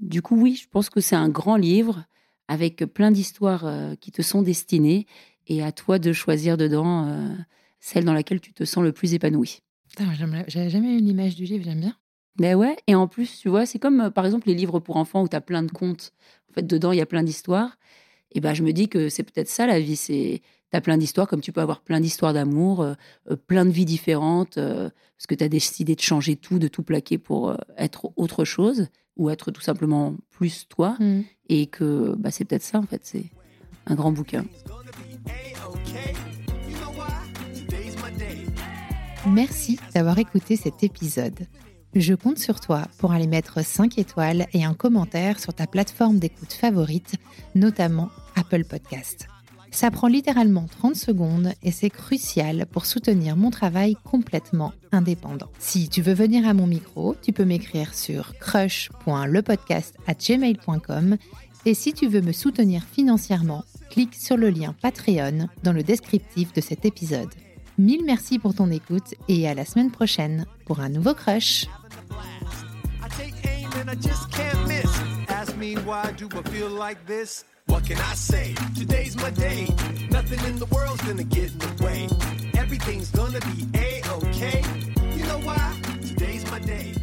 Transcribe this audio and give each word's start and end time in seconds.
Du 0.00 0.22
coup, 0.22 0.40
oui, 0.40 0.56
je 0.56 0.68
pense 0.68 0.90
que 0.90 1.00
c'est 1.00 1.16
un 1.16 1.28
grand 1.28 1.56
livre 1.56 2.04
avec 2.48 2.84
plein 2.86 3.10
d'histoires 3.10 3.66
euh, 3.66 3.94
qui 3.96 4.12
te 4.12 4.22
sont 4.22 4.42
destinées 4.42 5.06
et 5.46 5.62
à 5.62 5.72
toi 5.72 5.98
de 5.98 6.12
choisir 6.12 6.56
dedans 6.56 7.06
euh, 7.06 7.34
celle 7.80 8.04
dans 8.04 8.12
laquelle 8.12 8.40
tu 8.40 8.52
te 8.52 8.64
sens 8.64 8.84
le 8.84 8.92
plus 8.92 9.14
épanoui. 9.14 9.62
J'avais 10.48 10.70
jamais 10.70 10.94
eu 10.94 11.00
l'image 11.00 11.34
du 11.34 11.44
livre, 11.44 11.64
j'aime 11.64 11.80
bien. 11.80 11.96
Mais 12.38 12.54
ouais, 12.54 12.76
et 12.86 12.94
en 12.94 13.08
plus, 13.08 13.38
tu 13.38 13.48
vois, 13.48 13.64
c'est 13.64 13.78
comme 13.78 14.00
euh, 14.00 14.10
par 14.10 14.26
exemple 14.26 14.48
les 14.48 14.54
livres 14.54 14.80
pour 14.80 14.96
enfants 14.96 15.22
où 15.22 15.28
tu 15.28 15.36
as 15.36 15.40
plein 15.40 15.62
de 15.62 15.70
contes. 15.70 16.12
En 16.50 16.52
fait, 16.52 16.66
dedans, 16.66 16.92
il 16.92 16.98
y 16.98 17.02
a 17.02 17.06
plein 17.06 17.22
d'histoires. 17.22 17.78
Et 18.32 18.40
ben, 18.40 18.52
je 18.54 18.62
me 18.62 18.72
dis 18.72 18.88
que 18.88 19.08
c'est 19.08 19.22
peut-être 19.22 19.48
ça 19.48 19.66
la 19.66 19.80
vie. 19.80 19.96
C'est 19.96 20.42
tu 20.70 20.76
as 20.76 20.80
plein 20.80 20.96
d'histoires, 20.98 21.28
comme 21.28 21.40
tu 21.40 21.52
peux 21.52 21.60
avoir 21.60 21.80
plein 21.80 22.00
d'histoires 22.00 22.32
d'amour, 22.32 22.82
euh, 22.82 22.94
plein 23.46 23.64
de 23.64 23.70
vies 23.70 23.84
différentes, 23.84 24.58
euh, 24.58 24.90
parce 25.16 25.26
que 25.28 25.34
tu 25.34 25.44
as 25.44 25.48
décidé 25.48 25.94
de 25.94 26.00
changer 26.00 26.36
tout, 26.36 26.58
de 26.58 26.68
tout 26.68 26.82
plaquer 26.82 27.18
pour 27.18 27.50
euh, 27.50 27.56
être 27.76 28.10
autre 28.16 28.44
chose, 28.44 28.88
ou 29.16 29.30
être 29.30 29.50
tout 29.50 29.60
simplement 29.60 30.14
plus 30.30 30.66
toi. 30.68 30.96
Hmm. 31.00 31.22
Et 31.48 31.66
que 31.66 32.14
bah, 32.18 32.30
c'est 32.30 32.44
peut-être 32.44 32.62
ça, 32.62 32.78
en 32.78 32.82
fait. 32.82 33.00
C'est 33.04 33.26
un 33.86 33.94
grand 33.94 34.12
bouquin. 34.12 34.44
Merci 39.28 39.78
d'avoir 39.94 40.18
écouté 40.18 40.56
cet 40.56 40.84
épisode. 40.84 41.46
Je 41.94 42.14
compte 42.14 42.38
sur 42.38 42.60
toi 42.60 42.82
pour 42.98 43.12
aller 43.12 43.26
mettre 43.26 43.64
5 43.64 43.98
étoiles 43.98 44.46
et 44.52 44.64
un 44.64 44.74
commentaire 44.74 45.40
sur 45.40 45.54
ta 45.54 45.66
plateforme 45.66 46.18
d'écoute 46.18 46.52
favorite, 46.52 47.14
notamment 47.54 48.10
Apple 48.36 48.64
Podcast. 48.64 49.28
Ça 49.76 49.90
prend 49.90 50.08
littéralement 50.08 50.66
30 50.70 50.96
secondes 50.96 51.52
et 51.62 51.70
c'est 51.70 51.90
crucial 51.90 52.64
pour 52.72 52.86
soutenir 52.86 53.36
mon 53.36 53.50
travail 53.50 53.94
complètement 54.10 54.72
indépendant. 54.90 55.50
Si 55.58 55.90
tu 55.90 56.00
veux 56.00 56.14
venir 56.14 56.48
à 56.48 56.54
mon 56.54 56.66
micro, 56.66 57.14
tu 57.20 57.34
peux 57.34 57.44
m'écrire 57.44 57.92
sur 57.92 58.38
crush.lepodcast@gmail.com 58.38 61.18
et 61.66 61.74
si 61.74 61.92
tu 61.92 62.06
veux 62.06 62.22
me 62.22 62.32
soutenir 62.32 62.84
financièrement, 62.90 63.66
clique 63.90 64.14
sur 64.14 64.38
le 64.38 64.48
lien 64.48 64.74
Patreon 64.80 65.50
dans 65.62 65.74
le 65.74 65.82
descriptif 65.82 66.54
de 66.54 66.62
cet 66.62 66.86
épisode. 66.86 67.28
Mille 67.76 68.06
merci 68.06 68.38
pour 68.38 68.54
ton 68.54 68.70
écoute 68.70 69.12
et 69.28 69.46
à 69.46 69.52
la 69.52 69.66
semaine 69.66 69.90
prochaine 69.90 70.46
pour 70.64 70.80
un 70.80 70.88
nouveau 70.88 71.12
crush. 71.12 71.66
What 77.66 77.84
can 77.84 77.98
I 77.98 78.14
say? 78.14 78.54
Today's 78.76 79.16
my 79.16 79.30
day. 79.30 79.66
Nothing 80.10 80.40
in 80.48 80.58
the 80.58 80.66
world's 80.66 81.02
gonna 81.02 81.24
get 81.24 81.50
in 81.52 81.58
the 81.58 81.84
way. 81.84 82.08
Everything's 82.58 83.10
gonna 83.10 83.40
be 83.40 83.66
a 83.74 84.02
okay. 84.18 84.62
You 85.16 85.24
know 85.24 85.38
why? 85.40 85.80
Today's 86.02 86.48
my 86.50 86.58
day. 86.60 86.94